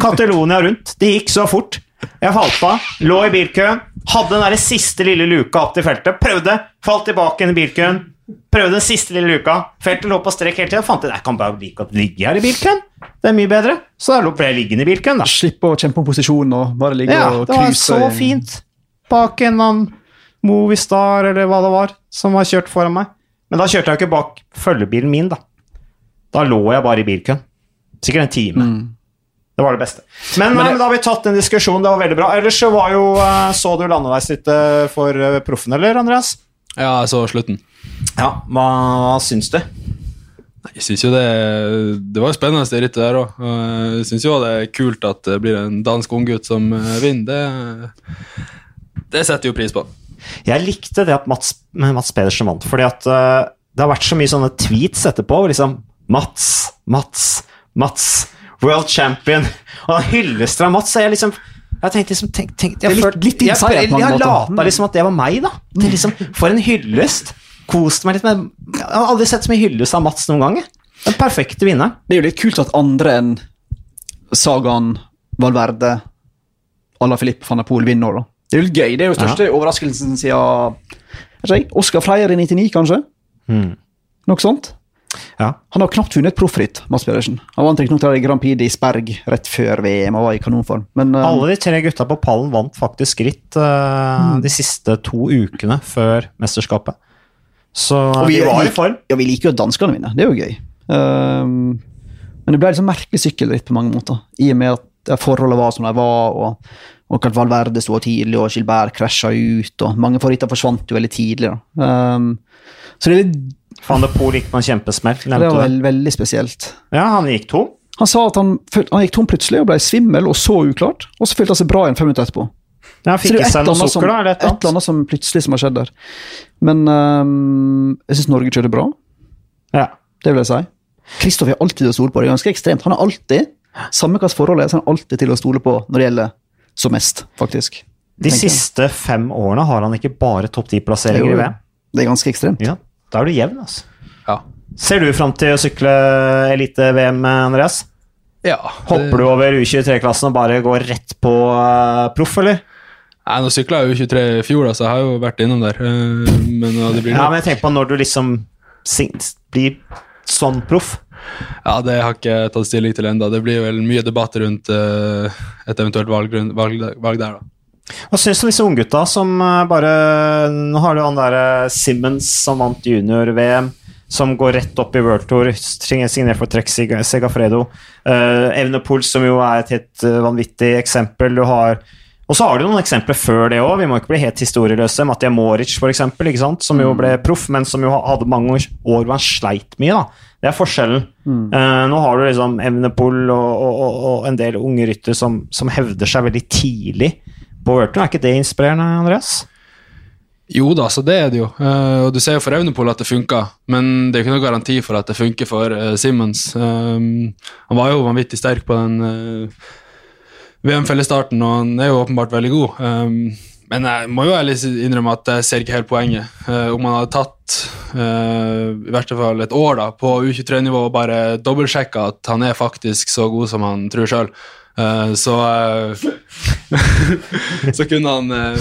[0.00, 0.94] Catalonia rundt.
[0.98, 1.76] Det gikk så fort.
[2.22, 6.16] Jeg falt av, lå i bilkøen, hadde den der siste lille luka opp til feltet.
[6.20, 8.00] Prøvde, falt tilbake inn i bilkøen.
[8.50, 9.54] Prøvde den siste lille luka.
[9.84, 10.82] Feltet lå på strekk hele tida.
[10.82, 12.80] Fant ut jeg kan bare like godt ligge her i bilkøen.
[13.22, 13.76] Det er mye bedre.
[13.98, 15.26] Så da ble jeg liggende i bilkøen, da.
[15.30, 18.56] Slippe å kjempe om posisjon og bare ligge Ja, og det var så fint.
[19.08, 19.92] Bak en annen
[20.46, 23.12] Movistar eller hva det var, som var kjørt foran meg.
[23.50, 25.38] Men da kjørte jeg ikke bak følgebilen min, da.
[26.34, 27.40] Da lå jeg bare i bilkøen.
[28.02, 28.66] Sikkert en time.
[29.56, 30.02] Det var det beste.
[30.36, 32.32] Men, Men det- men da har vi tatt en diskusjon, det var veldig bra.
[32.36, 36.36] Ellers så var jo eh, Så du landeveisrittet for eh, proffen, eller, Andreas?
[36.76, 37.58] Ja, jeg så slutten.
[38.16, 38.66] Ja, hva,
[39.00, 39.58] hva syns du?
[40.74, 41.24] Jeg synes jo det,
[42.12, 43.36] det var jo spennende det rittet der òg.
[43.40, 47.86] Jeg syns jo det er kult at det blir en dansk unggutt som eh, vinner.
[47.86, 49.86] Det, det setter jo pris på.
[50.46, 53.42] Jeg likte det at Mats, Mats Pedersen vant, fordi at eh,
[53.76, 55.42] det har vært så mye sånne tweets etterpå.
[55.52, 55.78] Liksom
[56.12, 56.46] Mats,
[56.92, 57.26] Mats,
[57.78, 58.06] Mats,
[58.64, 59.46] world champion.
[59.86, 60.92] Og han hyllest av Mats.
[60.92, 61.34] Så jeg liksom
[61.82, 64.92] jeg tenkte liksom tenk, tenk, jeg, litt- litt jeg, jeg, jeg, jeg lata liksom at
[64.96, 65.50] det var meg, da.
[65.74, 67.34] Det liksom, for en hyllest.
[67.66, 68.44] Kost meg litt med
[68.78, 70.60] Jeg har aldri sett så mye hyllest av Mats noen gang.
[71.04, 71.96] Den perfekte vinneren.
[72.06, 73.32] Det er jo litt kult at andre enn
[74.32, 74.92] Sagan,
[75.38, 75.96] Valverde,
[77.02, 78.20] Ala Filip van der Poel vinner.
[78.20, 78.24] da.
[78.50, 78.96] Det er jo gøy.
[78.96, 80.76] Det er jo største overraskelsen siden
[81.76, 83.02] Oscar Freier i 99, kanskje?
[84.26, 84.72] Noe sånt.
[85.40, 85.52] Ja.
[85.74, 87.38] Han har knapt vunnet et proffritt, Mads Pedersen.
[87.56, 90.86] Han vant riktignok Grand Prix i Sperg rett før VM og var i kanonform.
[90.98, 94.40] Men uh, Alle de tre gutta på pallen vant faktisk ritt mm.
[94.44, 96.96] de siste to ukene før mesterskapet.
[97.76, 98.96] Så Og vi- var i form.
[99.10, 100.16] ja, vi liker jo at danskene vinner.
[100.16, 100.56] Det er jo gøy.
[100.86, 101.76] Uh,
[102.46, 105.72] men det ble liksom merkelig sykkelritt på mange måter, i og med at forholdet var
[105.74, 106.70] som de var, og,
[107.10, 111.10] og at Valverde sto tidlig, og Gilbert krasja ut, og mange favoritter forsvant jo veldig
[111.10, 111.50] tidlig.
[111.50, 111.86] Da.
[111.86, 112.28] Ehm,
[112.98, 113.54] så det er litt
[113.86, 115.18] Van de Poel gikk på en kjempesmell.
[115.26, 116.70] det var veld, veldig spesielt.
[116.94, 117.68] Ja, han gikk tom.
[118.00, 121.28] Han sa at han, han gikk tom plutselig og ble svimmel og så uklart, og
[121.28, 122.46] så følte han seg bra igjen fem minutter etterpå.
[123.06, 124.86] Ja, han fikk det er i seg noe sukker, da, eller et som, eller annet.
[124.86, 125.92] som plutselig som har skjedd der.
[126.68, 128.88] Men um, jeg syns Norge kjørte bra.
[129.76, 129.86] Ja.
[130.24, 130.62] Det vil jeg si.
[131.22, 132.22] Kristoffer er alltid til å stole på.
[132.22, 132.86] Det er ganske ekstremt.
[132.88, 133.52] Han er alltid,
[133.94, 136.34] samme hva forholdet er, så er han alltid til å stole på når det gjelder
[136.76, 137.78] som mest, faktisk.
[138.16, 138.40] De jeg.
[138.48, 141.56] siste fem årene har han ikke bare topp ti-plasseringer i VM.
[141.96, 142.64] Det er ganske ekstremt.
[142.64, 142.74] Ja,
[143.12, 143.84] da er du jevn, altså.
[144.26, 144.40] Ja.
[144.76, 145.92] Ser du fram til å sykle
[146.54, 147.84] elite-VM, Andreas?
[148.46, 152.60] ja Hopper du over U23-klassen og bare går rett på uh, proff, eller?
[153.26, 154.84] Nei, Nå sykla jeg U23 i fjor, så altså.
[154.84, 155.80] jeg har jo vært innom der.
[155.82, 158.36] eh, Men ja, det blir Ja, men jeg tenker på når du liksom
[159.50, 159.80] blir
[160.30, 160.92] sånn proff.
[161.64, 163.26] Ja, det har ikke jeg tatt stilling til ennå.
[163.32, 167.55] Det blir vel mye debatt rundt eh, et eventuelt valg, valg, valg der, da.
[168.10, 169.90] Hva syns du om disse unggutta som eh, bare
[170.52, 173.70] Nå har du han derre Simmons som vant junior-VM,
[174.08, 177.64] som går rett opp i World Tour, signert for Trek Seg- Segafredo.
[178.06, 181.34] Uh, Evnepols, som jo er et helt eh, vanvittig eksempel.
[181.34, 181.80] Du har
[182.26, 185.04] og så har du noen eksempler før det òg, vi må ikke bli helt historieløse.
[185.06, 189.12] Matija Moric, for eksempel, som jo ble proff, men som jo hadde mange år hvor
[189.12, 189.94] han sleit mye.
[189.94, 190.32] da.
[190.42, 191.04] Det er forskjellen.
[191.54, 195.44] Eh, nå har du liksom Evnepol og, og, og, og en del unge ryttere som,
[195.54, 197.12] som hevder seg veldig tidlig
[197.66, 199.44] World Er ikke det inspirerende, Andreas?
[200.46, 201.48] Jo da, så det er det jo.
[201.58, 203.40] Eh, og du ser jo for Evnepol at det funka,
[203.72, 206.52] men det er jo ikke noe garanti for at det funker for uh, Simmons.
[206.54, 207.34] Um,
[207.66, 209.50] han var jo vanvittig sterk på den
[210.62, 212.80] VM-fellesstarten, og han er jo åpenbart veldig god.
[213.70, 216.34] Men jeg må jo ærlig innrømme at jeg ser ikke helt poenget.
[216.46, 217.56] Eh, om han hadde tatt
[217.98, 222.58] eh, i hvert fall et år da, på U23-nivå og bare dobbeltsjekka at han er
[222.58, 224.30] faktisk så god som han tror sjøl,
[225.16, 225.96] så eh,
[227.72, 228.56] så kunne han eh,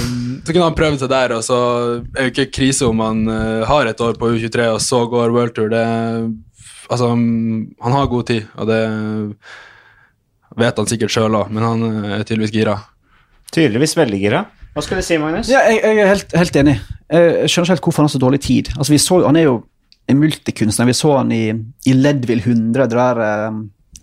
[0.46, 1.60] Så kunne han prøvd seg der, og så
[2.16, 5.34] er det ikke krise om han eh, har et år på U23 og så går
[5.36, 5.70] World Tour.
[5.74, 5.84] Det,
[6.88, 8.82] altså, han har god tid, og det
[10.56, 12.80] vet han sikkert sjøl òg, men han eh, er tydeligvis gira.
[13.52, 14.46] Tydeligvis veldig gira.
[14.76, 15.52] Hva skal du si, Magnus?
[15.52, 16.80] Ja, jeg, jeg er helt, helt enig.
[17.12, 18.72] Jeg skjønner ikke helt hvorfor han har så dårlig tid.
[18.76, 19.62] Altså, vi så, han er jo
[20.12, 20.90] en multikunstner.
[20.90, 21.46] Vi så han i,
[21.88, 23.22] i Leadville 100, det der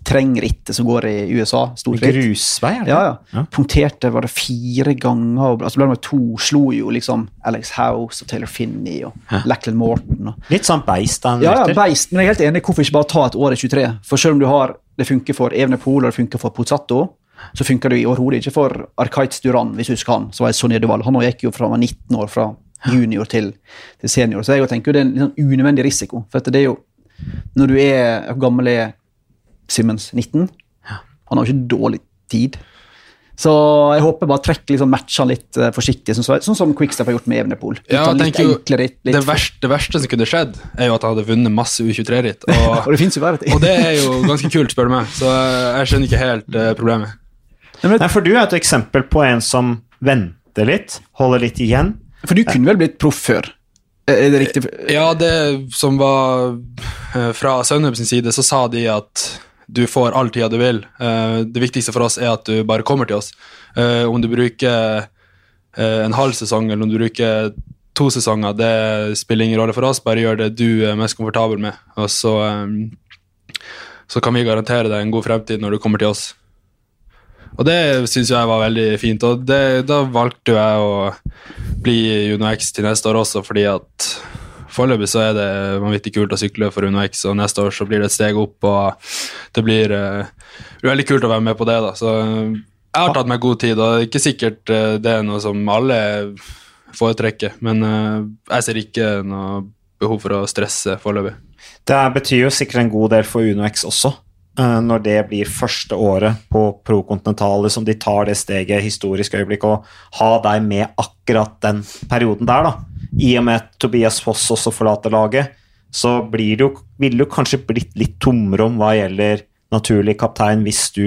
[0.03, 1.63] trengrittet som går i USA.
[1.77, 2.15] Stort ritt.
[2.15, 2.91] Grusvei, er det?
[2.91, 3.13] Ja, ja.
[3.31, 3.45] Ja.
[3.51, 5.63] Punkterte var det fire ganger.
[5.63, 9.13] Altså Blant annet to slo jo liksom Alex House og Taylor Finney og
[9.49, 10.33] Lachlan Morton.
[10.33, 10.51] Og.
[10.53, 12.63] Litt sånn beist av Ja, ja, beist, men jeg er helt enig.
[12.65, 13.85] Hvorfor ikke bare ta et år i 23?
[14.07, 17.03] For selv om du har, det funker for Evenepool og det funker for Pozzato,
[17.53, 20.79] så funker det overhodet ikke for Arkaitz Duran, hvis du husker han, som var Sonja
[20.79, 21.03] Duval.
[21.03, 22.51] Han gikk jo fra han var 19 år, fra
[22.91, 23.53] junior til,
[24.01, 24.43] til senior.
[24.43, 26.25] Så jeg tenker jo det er en sånn unødvendig risiko.
[26.31, 26.79] For det er jo
[27.55, 28.93] Når du er gammel er
[29.71, 30.11] Simmons?
[30.13, 30.49] 19?
[30.89, 31.99] Han har jo ikke dårlig
[32.31, 32.57] tid.
[33.39, 33.49] Så
[33.95, 37.15] jeg håper bare trekker liksom matcher litt uh, forsiktig, sånn, som- sånn som Quickstep har
[37.15, 37.79] gjort med Evenepool.
[37.89, 38.85] Ja, sånn jeg litt enklere.
[38.85, 41.81] Litt, det, verste, det verste som kunne skjedd, er jo at han hadde vunnet masse
[41.81, 42.45] U23-ritt.
[42.53, 45.09] og Og, og det er jo ganske kult, spør du meg.
[45.17, 47.17] Så jeg skjønner ikke helt uh, problemet.
[47.83, 49.73] Nei, for du er et eksempel på en som
[50.03, 51.95] venter litt, holder litt igjen.
[52.23, 53.49] For du kunne vel blitt proff før?
[54.07, 54.61] Er det riktig?
[54.91, 55.33] Ja, det
[55.75, 56.53] som var
[57.15, 59.23] eh, fra Sønnøb sin side, så sa de at
[59.67, 60.83] du får all tida du vil.
[60.99, 63.31] Eh, Det viktigste for oss er at du bare kommer til oss.
[63.77, 65.07] Eh, Om du bruker
[65.77, 67.53] eh, en halv sesong eller om du bruker
[67.93, 69.99] to sesonger, det spiller ingen rolle for oss.
[70.03, 72.33] Bare gjør det du er mest komfortabel med, og så,
[74.09, 76.33] så kan vi garantere deg en god fremtid når du kommer til oss.
[77.53, 81.11] Og det syns jeg var veldig fint, og det, da valgte jeg å
[81.85, 81.97] bli
[82.31, 84.07] Juno X til neste år også, fordi at
[84.73, 85.49] foreløpig så er det
[85.83, 88.39] vanvittig kult å sykle for Uno X, og neste år så blir det et steg
[88.39, 89.13] opp, og
[89.55, 91.93] det blir uh, veldig kult å være med på det, da.
[91.97, 95.25] Så jeg har tatt meg god tid, og det er ikke sikkert uh, det er
[95.25, 95.99] noe som alle
[96.93, 99.63] foretrekker, men jeg ser ikke noe
[100.03, 101.33] behov for å stresse foreløpig.
[101.89, 104.11] Det betyr jo sikkert en god del for Uno X også,
[104.59, 109.65] når det blir første året på Pro Continental, liksom de tar det steget, historisk øyeblikk,
[109.65, 109.87] og
[110.19, 114.73] ha deg med akkurat den perioden der, da i og med at Tobias Foss også
[114.73, 115.53] forlater laget,
[115.93, 120.63] så blir det jo, ville det jo kanskje blitt litt tomrom hva gjelder naturlig kaptein
[120.65, 121.05] hvis du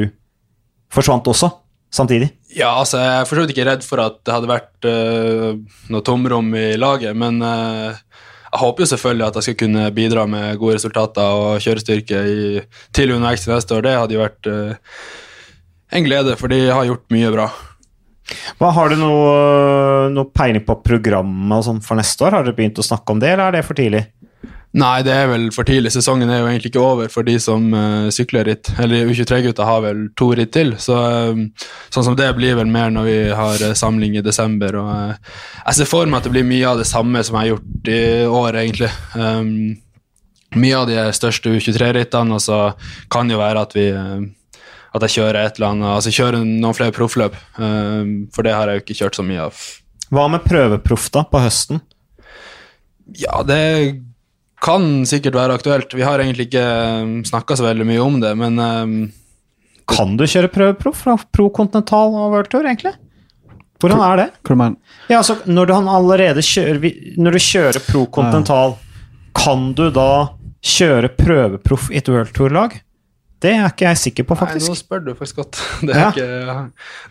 [0.93, 1.51] forsvant også,
[1.91, 2.31] samtidig.
[2.55, 5.81] Ja, altså, jeg er for så vidt ikke redd for at det hadde vært uh,
[5.93, 7.99] noe tomrom i laget, men uh,
[8.47, 12.61] jeg håper jo selvfølgelig at jeg skal kunne bidra med gode resultater og kjørestyrke i,
[12.95, 13.87] til UNOX neste år.
[13.87, 15.01] Det hadde jo vært uh,
[15.97, 17.49] en glede, for de har gjort mye bra.
[18.59, 19.35] Hva Har du noe,
[20.15, 22.39] noe peiling på programmet sånn for neste år?
[22.39, 24.07] Har dere begynt å snakke om det, eller er det for tidlig?
[24.77, 25.89] Nei, det er vel for tidlig.
[25.95, 28.69] Sesongen er jo egentlig ikke over for de som uh, sykler ritt.
[28.83, 30.99] Eller U23-gutta har vel to ritt til, så
[31.33, 31.47] um,
[31.95, 34.77] sånn som det blir vel mer når vi har uh, samling i desember.
[34.83, 37.47] Og, uh, jeg ser for meg at det blir mye av det samme som jeg
[37.47, 38.03] har gjort i
[38.43, 38.91] år, egentlig.
[39.17, 39.55] Um,
[40.61, 42.61] mye av de største U23-rittene, og så
[43.13, 43.87] kan jo være at vi
[44.97, 47.37] at jeg kjører et eller annet, altså kjører noen flere proffløp.
[47.57, 49.65] Um, for det har jeg jo ikke kjørt så mye av.
[50.13, 51.81] Hva med prøveproff da, på høsten?
[53.17, 53.59] Ja, det
[54.67, 55.95] kan sikkert være aktuelt.
[55.95, 56.67] Vi har egentlig ikke
[57.03, 58.95] um, snakka så veldig mye om det, men um,
[59.87, 62.97] Kan du kjøre prøveproff fra Pro Continental og World Tour, egentlig?
[63.83, 64.27] Hvordan er det?
[65.11, 66.81] Ja, altså, når du allerede kjører
[67.21, 68.75] Når du kjører Pro Continental,
[69.37, 70.11] kan du da
[70.67, 72.81] kjøre prøveproff i et World Tour-lag?
[73.43, 74.65] Det er ikke jeg sikker på, faktisk.
[74.65, 75.59] Nei, nå spør du faktisk godt.
[75.87, 76.09] Det, ja.
[76.09, 76.29] ikke,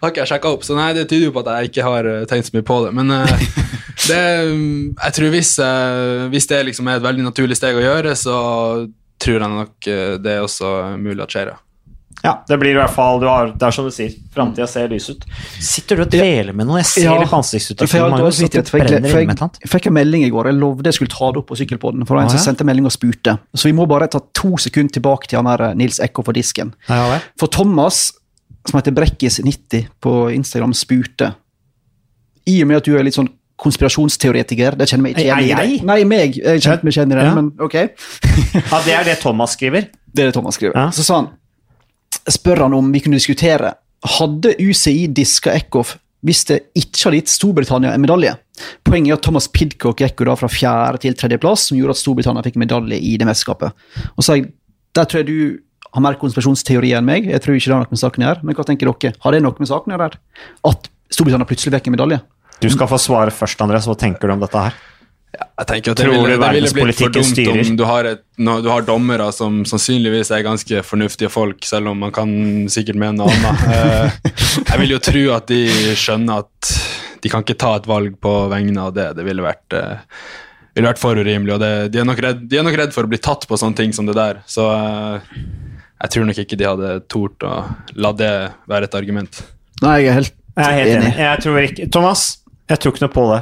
[0.02, 2.10] har ikke jeg sjekka opp, så nei, det tyder jo på at jeg ikke har
[2.10, 2.94] eh, tenkt så mye på det.
[2.98, 3.44] Men uh,
[4.10, 4.22] det,
[5.04, 8.40] jeg tror hvis, uh, hvis det liksom er et veldig naturlig steg å gjøre, så
[9.22, 9.88] tror jeg nok
[10.22, 11.62] det er også mulig at skjer, ja.
[12.26, 14.90] Ja, det blir i hvert fall du har, Det er som du sier, framtida ser
[14.92, 15.26] lys ut.
[15.62, 16.82] Sitter du og dveler med noe?
[16.82, 19.62] Jeg ser ja, litt på ansiktsuttrykket.
[19.62, 20.50] Jeg fikk en melding i går.
[20.52, 22.06] Jeg lovde jeg skulle ta det opp på sykkelpodden.
[22.06, 23.38] For det var en som sendte melding og spurte.
[23.54, 26.38] Så vi må bare ta to sekunder tilbake til han her eh, Nils Ekko for
[26.38, 26.74] disken.
[26.90, 28.08] Ja, for Thomas,
[28.66, 31.34] som heter Brekkis90 på Instagram, spurte
[32.50, 34.76] I og med at du er litt sånn konspirasjonsteoretiker.
[34.76, 35.78] Det kjenner meg ikke igjen i.
[35.88, 36.36] Nei, meg.
[36.42, 37.76] Jeg kjente meg igjen i det, men ok.
[37.80, 39.88] ja, Det er det Thomas skriver?
[40.12, 40.76] Det er det Thomas skriver.
[40.76, 40.90] Ja.
[40.96, 41.30] Så sa han
[42.32, 47.30] spør han om vi kunne diskutere hadde UCI diska Eckhoff hvis det ikke hadde gitt
[47.30, 48.32] Storbritannia en medalje.
[48.88, 52.46] Poenget er at Thomas Pidcock gikk da fra fjerde til tredjeplass, som gjorde at Storbritannia
[52.48, 53.76] fikk medalje i det mesterskapet.
[54.16, 54.40] Og så
[54.96, 55.60] Der tror jeg du
[55.92, 57.26] har mer konspirasjonsteori enn meg.
[57.28, 58.44] Jeg tror ikke det har noe med saken å gjøre.
[58.48, 59.14] Men hva tenker dere?
[59.20, 60.20] Har det noe med saken å gjøre?
[60.72, 62.20] At Storbritannia plutselig fikk en medalje?
[62.64, 63.86] Du skal få svare først, Andres.
[63.86, 64.78] Hva tenker du om dette her?
[65.36, 67.62] Jeg tenker at det ville, det ville blitt for dumt styrer?
[67.63, 72.02] om du har, et, du har, dommere som sannsynligvis er ganske fornuftige folk, selv om
[72.06, 72.30] man kan
[72.71, 73.63] sikkert mene noe annet.
[73.76, 74.32] Eh,
[74.69, 75.62] jeg vil jo tro at de
[75.98, 76.69] skjønner at
[77.24, 79.08] de kan ikke ta et valg på vegne av det.
[79.17, 80.19] Det ville vært, uh,
[80.78, 81.56] ville vært for urimelig.
[81.56, 83.80] og det, de, er redd, de, er nok redd, for å bli tatt på sånne
[83.80, 84.43] ting som det der.
[84.50, 85.17] Så uh,
[86.04, 87.56] jeg tror nok ikke de hadde tort å
[87.98, 88.32] la det
[88.69, 89.41] være et argument.
[89.82, 91.12] Nei, jeg er helt, jeg er helt enig.
[91.24, 92.28] Jeg tror ikke, Thomas,
[92.69, 93.41] jeg tror ikke noe på det.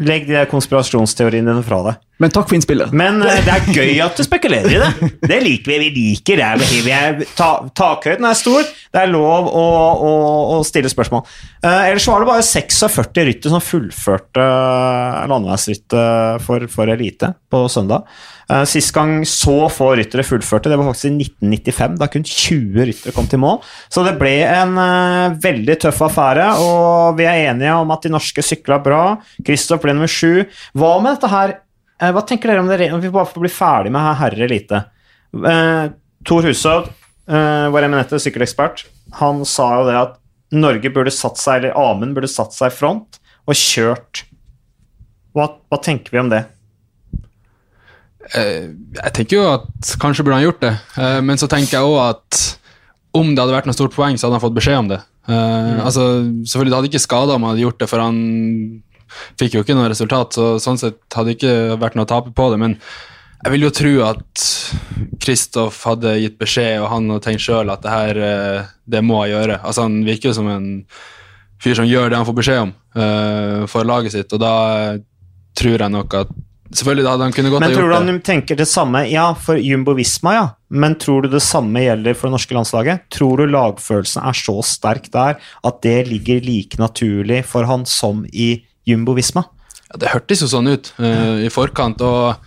[0.00, 1.98] Legg de konspirasjonsteoriene fra deg.
[2.20, 2.92] Men takk for innspillet.
[2.96, 5.10] Men uh, det er gøy at du spekulerer i det.
[5.30, 5.78] Det liker vi.
[5.80, 7.28] Vi liker det.
[7.38, 8.66] Ta, takhøyden er stor.
[8.92, 9.64] Det er lov å,
[10.04, 10.12] å,
[10.56, 11.24] å stille spørsmål.
[11.64, 17.64] Uh, ellers var det bare 46 rytter som fullførte uh, landeveisrittet for, for elite på
[17.72, 18.04] søndag.
[18.50, 21.96] Uh, sist gang så få ryttere fullførte, det var faktisk i 1995.
[22.00, 23.60] Da kun 20 ryttere kom til mål.
[23.92, 28.12] Så det ble en uh, veldig tøff affære, og vi er enige om at de
[28.12, 29.02] norske sykla bra.
[29.46, 30.42] Kristoff ble nummer sju.
[30.74, 31.58] Hva med dette her?
[32.00, 32.80] Uh, hva tenker dere om det?
[32.80, 34.84] Vi bare får bli ferdig med herre elite.
[36.26, 36.88] Tor Hushovd,
[37.30, 38.82] vår eminente sykkelekspert,
[39.20, 40.16] han sa jo det at
[40.50, 44.24] Norge burde satt seg, eller Amund burde satt seg i front og kjørt.
[45.36, 46.42] Hva, hva tenker vi om det?
[48.34, 51.86] Eh, jeg tenker jo at kanskje burde han gjort det, eh, men så tenker jeg
[51.86, 52.40] òg at
[53.16, 55.00] om det hadde vært noe stort poeng, så hadde han fått beskjed om det.
[55.26, 55.80] Eh, mm.
[55.86, 56.04] Altså,
[56.46, 58.20] selvfølgelig Det hadde ikke skada om han hadde gjort det, for han
[59.40, 62.34] fikk jo ikke noe resultat, så sånn sett hadde det ikke vært noe å tape
[62.36, 62.60] på det.
[62.62, 62.76] Men
[63.40, 64.48] jeg vil jo tro at
[65.22, 68.20] Kristoff hadde gitt beskjed, og han hadde tenkt sjøl at det her,
[68.84, 69.62] det må jeg gjøre.
[69.64, 70.68] Altså Han virker jo som en
[71.60, 72.76] fyr som gjør det han får beskjed om.
[72.98, 74.54] uh, for laget sitt, og da
[74.94, 75.02] eh,
[75.58, 76.38] tror jeg nok at
[76.70, 79.24] Selvfølgelig da hadde han kunnet godt Men ha tror du han tenker det samme Ja,
[79.34, 80.44] for Jumbo Visma, ja.
[80.70, 83.08] Men tror du det samme gjelder for det norske landslaget?
[83.10, 88.22] Tror du lagfølelsen er så sterk der at det ligger like naturlig for han som
[88.30, 88.52] i
[88.88, 89.44] Jumbo Visma?
[89.90, 92.40] Ja, det hørtes jo sånn ut uh, i forkant, og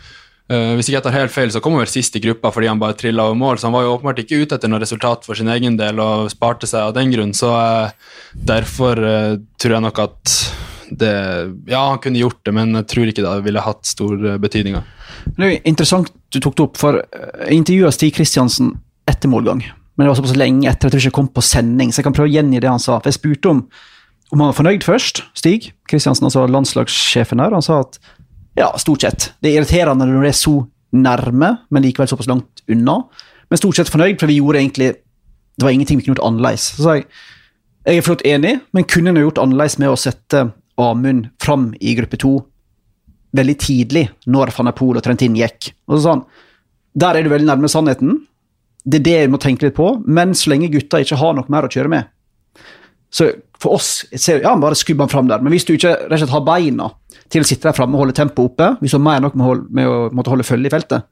[0.52, 2.67] Uh, hvis ikke jeg tar helt feil, så kom han vel sist i gruppa fordi
[2.67, 5.24] han bare trilla over mål, så han var jo åpenbart ikke ute etter noe resultat
[5.24, 8.17] for sin egen del og sparte seg av den grunn, så uh,
[8.52, 10.36] derfor uh, tror jeg nok at
[10.93, 11.13] det
[11.72, 14.76] Ja, han kunne gjort det, men jeg tror ikke det ville hatt stor betydning.
[14.76, 18.76] Men Det er jo interessant du tok det opp, for jeg intervjua Stig Kristiansen
[19.10, 19.63] etter målgang.
[19.96, 22.02] Men det var såpass lenge etter at jeg tror ikke jeg kom på sending, så
[22.02, 23.00] jeg kan prøve å gjengi det han sa.
[23.00, 23.63] For Jeg spurte om,
[24.34, 27.54] om han var fornøyd først, Stig Kristiansen, altså landslagssjefen her.
[27.54, 28.00] Han sa at
[28.58, 29.28] ja, stort sett.
[29.41, 30.56] Det er irriterende når det er så
[30.93, 33.00] nærme, men likevel såpass langt unna.
[33.50, 34.93] Men stort sett fornøyd, for vi gjorde egentlig
[35.54, 36.63] Det var ingenting vi kunne gjort annerledes.
[36.74, 37.06] Så sa jeg
[37.84, 40.46] jeg er flott enig, men kunne en gjort annerledes med å sette
[40.80, 42.38] Amund fram i gruppe to
[43.36, 45.74] veldig tidlig, når Poel og Trentin gikk.
[45.86, 46.24] Og så sa han
[46.93, 48.22] der er du veldig nærme sannheten.
[48.86, 51.50] Det er det jeg må tenke litt på, men så lenge gutta ikke har noe
[51.50, 52.10] mer å kjøre med.
[53.13, 53.28] Så
[53.62, 55.43] for oss ser, ja, bare skubb han fram der.
[55.45, 56.88] Men hvis du ikke rett og slett har beina
[57.34, 59.36] til å sitte der framme og holde tempoet oppe, hvis du har mer enn nok
[59.38, 61.06] med, å holde- med å måtte holde følge i feltet,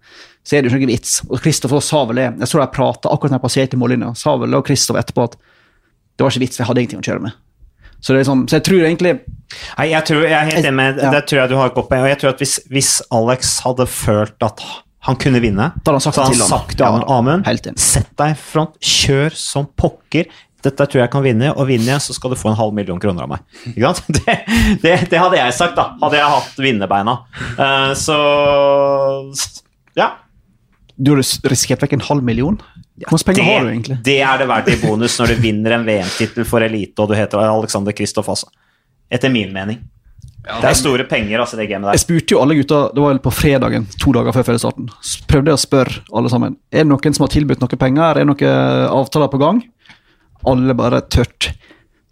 [0.43, 1.13] så er det jo ikke vits.
[1.29, 4.57] Og Kristoffer vel det, jeg så de prata akkurat når jeg passerte mållinja, sa vel
[4.57, 5.37] og Kristoffer etterpå at
[6.17, 7.37] det var ikke vits, for jeg hadde ingenting å kjøre med.
[8.01, 9.11] Så, det sånn, så jeg tror egentlig
[9.77, 11.11] Nei, jeg, tror, jeg er helt enig med Ja.
[11.13, 12.01] Det tror jeg du har et godt poeng.
[12.01, 14.63] Og jeg tror at hvis, hvis Alex hadde følt at
[15.05, 16.59] han kunne vinne, Da hadde han sagt så det hadde til han han.
[16.61, 20.25] sagt Ja, han, Amund, sett deg i front, kjør som pokker.
[20.61, 22.99] Dette tror jeg kan vinne, og vinner jeg, så skal du få en halv million
[23.01, 23.45] kroner av meg.
[23.73, 24.11] Ikke sant?
[24.21, 24.35] Det,
[24.83, 25.91] det, det hadde jeg sagt, da.
[26.01, 27.15] Hadde jeg hatt vinnerbeina.
[27.57, 28.17] Uh, så
[29.97, 30.11] ja.
[30.95, 32.59] Du hadde risikert vekk en halv million.
[33.07, 33.97] Hvor mye penger har du egentlig?
[34.05, 37.15] det er det verdt i bonus når du vinner en VM-tittel for elite og du
[37.17, 38.51] heter Alexander Kristoff, altså.
[39.11, 39.81] Etter min mening.
[40.41, 41.97] Det er store penger, altså, det gamet der.
[41.97, 44.87] Jeg spurte jo alle gutta det var vel på fredagen, to dager før fellesstarten.
[45.29, 48.03] Prøvde jeg å spørre alle sammen er det noen som har tilbudt noe penger.
[48.07, 49.61] Er det noen avtaler på gang.
[50.49, 51.51] Alle bare tørt.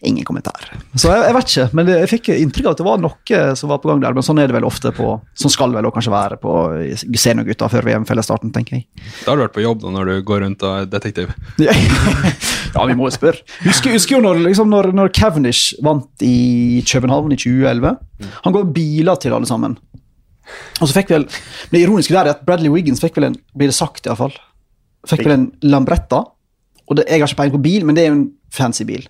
[0.02, 0.70] Ingen kommentar.
[0.96, 3.72] Så jeg, jeg vet ikke, men jeg fikk inntrykk av at det var noe som
[3.72, 4.13] var på gang der.
[4.15, 6.54] Men sånn er det vel ofte på Sånn skal det vel kanskje være på
[7.20, 8.88] seniorgutta før VM-fellesstarten, tenker jeg.
[9.26, 11.36] Da har du vært på jobb da når du går rundt og er detektiv.
[11.60, 11.76] Ja,
[12.78, 13.44] ja vi må jo spørre.
[13.65, 18.00] Husker, husker jo når, liksom, når, når Cavendish vant i København i 2011.
[18.48, 19.76] Han går biler til alle sammen.
[20.80, 21.28] Og så fikk vel,
[21.72, 24.24] Det ironiske der er at Bradley Wiggins fikk vel en blir det sagt i hvert
[24.24, 24.36] fall,
[25.12, 26.24] fikk vel en Lambretta.
[26.89, 29.04] Og det, Jeg har ikke peiling på bil, men det er jo en fancy bil.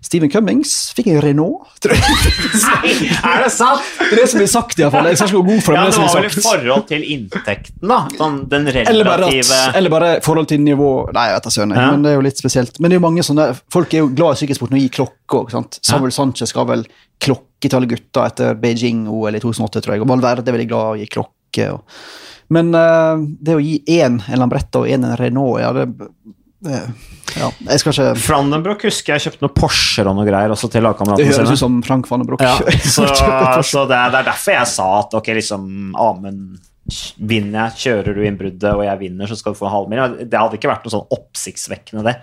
[0.00, 1.66] Stephen Cummings fikk en Renault.
[1.84, 2.14] tror jeg.
[2.62, 3.82] Nei, er det sant?
[3.98, 5.08] Det er det som blir sagt, i hvert fall.
[5.10, 7.04] Jeg skal ikke gå god for det, Ja, det det var vel i forhold til
[7.14, 7.98] inntekten, da.
[8.16, 11.52] Sånn, den Eller bare, relative at, eller bare forhold til nivå Nei, jeg vet da
[11.58, 11.90] søren, Ja.
[11.92, 12.80] men det er jo litt spesielt.
[12.80, 14.96] Men det er jo mange sånne Folk er jo glad i sykkelsport når de gir
[14.96, 15.52] klokke òg.
[15.82, 16.86] Samuel Sanchez ga vel
[17.20, 20.06] klokke til alle gutta etter Beijing-OL i 2008, tror jeg.
[20.06, 21.68] Og Valverde er veldig glad i å gi klokke.
[21.74, 22.00] Og.
[22.54, 25.88] Men uh, det å gi én en Lambretta og én en Renault, ja, det,
[26.64, 26.78] det
[27.38, 30.86] Ja, jeg skal ikke Frandenbrook husker jeg kjøpte noen Porscher og noe greier også til
[30.88, 32.56] Det høres ut som Frank van den Ja,
[32.94, 33.06] så
[33.62, 36.58] så det, er, det er derfor jeg sa at ok, liksom Amund
[37.20, 40.14] vinner jeg, kjører du innbruddet og jeg vinner, så skal du få en halvmil.
[40.24, 42.14] Det hadde ikke vært noe sånn oppsiktsvekkende, det,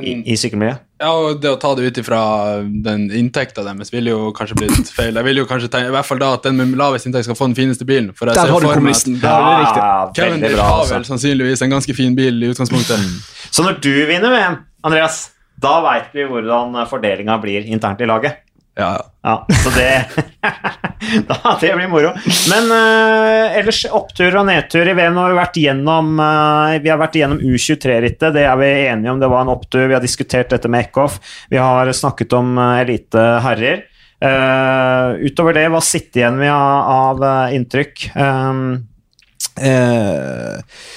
[0.00, 0.82] i, i sykkelmiljøet.
[1.00, 2.18] Ja, og det å ta det ut ifra
[2.84, 5.12] den inntekta deres ville jo kanskje blitt feil.
[5.14, 7.36] Jeg vil jo kanskje tenke, I hvert fall da at den med lavest inntekt skal
[7.38, 8.10] få den fineste bilen.
[8.16, 9.18] For jeg Der ser har du kommunisten.
[9.20, 9.84] Ja, det riktig.
[10.20, 10.64] Kevin bra.
[10.70, 10.94] har Altså.
[10.96, 13.04] vel sannsynligvis en ganske fin bil i utgangspunktet.
[13.50, 18.42] Så når du vinner VM, Andreas, da veit vi hvordan fordelinga blir internt i laget.
[18.76, 18.90] Ja,
[19.24, 19.34] ja.
[19.64, 20.04] Så det
[21.28, 22.12] da, Det blir moro.
[22.50, 25.16] Men uh, ellers opptur og nedtur i VM.
[25.16, 29.22] Har vi vært gjennom uh, Vi har vært gjennom U23-rittet, det er vi enige om.
[29.22, 29.86] Det var en opptur.
[29.88, 31.16] Vi har diskutert dette med Eckhoff.
[31.48, 33.86] Vi har snakket om uh, elite herrer.
[34.16, 38.06] Uh, utover det, hva sitter igjen med av, av eh, inntrykk?
[38.16, 38.62] Um,
[39.60, 40.56] eh,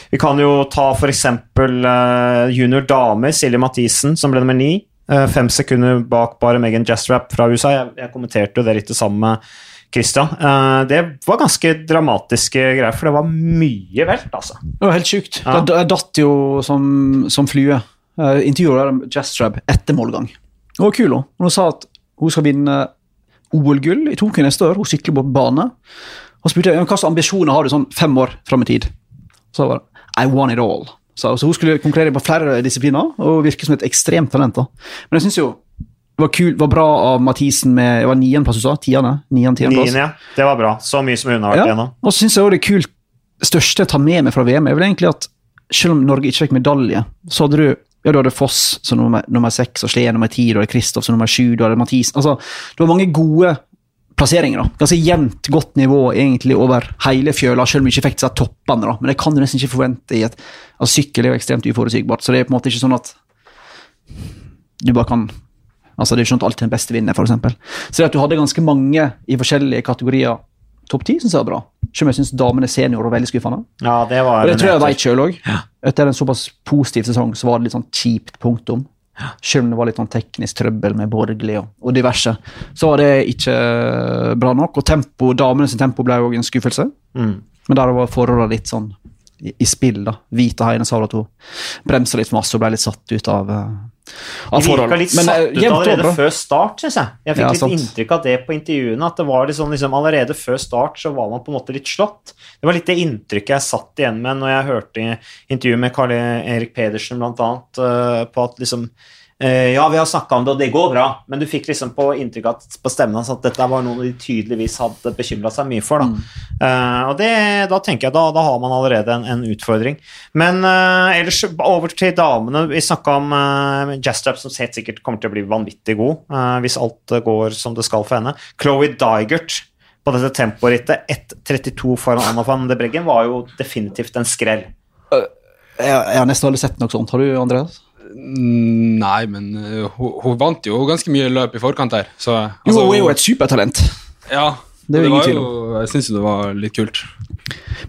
[0.09, 1.25] vi kan jo ta f.eks.
[1.59, 4.77] Uh, junior dame, Silje Mathisen, som ble nummer ni.
[5.09, 7.73] Eh, fem sekunder bak bare Megan Jastrap fra USA.
[7.73, 9.47] Jeg, jeg kommenterte jo det rittet sammen med
[9.93, 10.29] Christian.
[10.37, 14.59] Eh, det var ganske dramatiske greier, for det var mye velt, altså.
[14.61, 15.41] Det var helt sjukt.
[15.45, 15.63] Ja.
[15.65, 16.31] Jeg datt jo
[16.65, 16.83] som,
[17.33, 17.81] som flue.
[18.19, 20.25] Uh, Intervjuet med Jastrab etter målgang.
[20.75, 21.27] Hun var kul, hun.
[21.39, 21.85] Hun sa at
[22.19, 22.75] hun skal vinne
[23.55, 24.75] OL-gull i Tokyo neste år.
[24.75, 25.69] Hun sykler på bane.
[26.43, 28.89] Og spurte jeg, hva slags ambisjoner har du sånn fem år fram i tid.
[29.55, 30.83] Så var det I want it all.
[31.19, 34.55] Så, så hun skulle konkurrere på flere disipliner og virke som et ekstremt talent.
[34.55, 34.65] da.
[35.09, 35.49] Men jeg syns jo
[36.19, 38.73] det var, kul, var bra av Mathisen med det var niendeplass, du sa?
[38.83, 39.13] Tiende?
[39.31, 39.93] Niende, tiendeplass.
[39.93, 40.09] Nien, ja.
[40.35, 40.73] Det var bra.
[40.83, 41.93] Så mye som hun har vært Ja, igjennom.
[42.03, 42.89] og så syns jeg også det kult
[43.47, 45.29] største jeg tar med meg fra VM, er vel egentlig at
[45.71, 47.67] selv om Norge ikke fikk medalje, så hadde du
[48.03, 51.03] ja, du hadde Foss som nummer, nummer seks, og Steen nummer ti, du hadde Kristoff
[51.07, 52.37] som nummer sju, du hadde Mathisen altså,
[52.75, 53.53] Det var mange gode
[54.19, 54.61] plasseringer.
[54.61, 54.69] da.
[54.81, 58.85] Ganske jevnt godt nivå egentlig over hele fjøla, selv om vi ikke fikk disse toppene.
[58.85, 58.97] da.
[58.99, 60.35] Men det kan du nesten ikke forvente i et
[60.79, 63.13] altså, Sykkel er jo ekstremt uforutsigbart, så det er på en måte ikke sånn at
[64.83, 65.29] du bare kan
[65.99, 67.57] Altså, Det er ikke sånn at alltid den beste vinner, f.eks.
[67.91, 70.37] Så det at du hadde ganske mange i forskjellige kategorier
[70.89, 71.59] topp ti, syns jeg var bra.
[71.91, 73.59] Selv om jeg syns damene senior var veldig skuffende.
[73.83, 75.41] Ja, det var Og det tror jeg jeg veit sjøl òg.
[75.91, 78.85] Etter en såpass positiv sesong så var det litt sånn kjipt punktum.
[79.41, 82.35] Selv om det var litt sånn teknisk trøbbel med borgerlig og, og diverse,
[82.73, 84.79] så var det ikke eh, bra nok.
[84.79, 86.87] Og tempo, damenes tempo ble òg en skuffelse.
[87.19, 87.35] Mm.
[87.69, 88.89] Men der var forholdene litt sånn
[89.39, 90.15] i, i spill, da.
[90.35, 91.27] Vita Heine sa at hun
[91.87, 93.69] bremsa litt for masse og ble litt satt ut av, uh,
[94.51, 96.13] av De virka litt Men, satt eh, ut allerede bra.
[96.17, 97.13] før start, syns jeg.
[97.29, 97.75] Jeg fikk Ja, litt sant.
[97.77, 99.11] inntrykk av det på intervjuene.
[99.11, 101.75] At det var litt sånn, liksom, allerede før start så var man på en måte
[101.75, 102.33] litt slått.
[102.59, 105.05] Det var litt det inntrykket jeg satt igjen med når jeg hørte
[105.47, 108.83] intervjuet med Karl Erik Pedersen annet, eh, på at liksom
[109.39, 111.93] eh, Ja, vi har snakka om det, og det går bra, men du fikk liksom
[111.95, 115.69] på inntrykk at, på stemmen hans at dette var noe de tydeligvis hadde bekymra seg
[115.71, 116.03] mye for.
[116.03, 116.43] Da.
[116.67, 117.31] Eh, og det,
[117.71, 119.95] da tenker jeg da, da har man allerede en, en utfordring.
[120.35, 122.65] Men uh, ellers over til damene.
[122.73, 126.27] Vi snakka om uh, Jastrap, som helt sikkert kommer til å bli vanvittig god
[126.59, 128.35] hvis alt går som det skal for henne.
[128.59, 129.61] Chloé Dygert
[130.09, 134.65] på dette temporittet, 1.32 foran Anna van de Breggen, var jo definitivt en skrell.
[135.13, 135.27] Jeg,
[135.87, 137.11] jeg har nesten aldri sett noe sånt.
[137.13, 137.79] Har du, Andreas?
[138.09, 142.09] Mm, Nei, men eh, hun, hun vant jo ganske mye løp i forkant her.
[142.19, 143.83] Så, Jo, altså, hun er jo et supertalent.
[144.33, 144.47] Ja,
[144.89, 145.49] Det det var tvil jo,
[145.79, 147.03] jeg syns jo det var litt kult.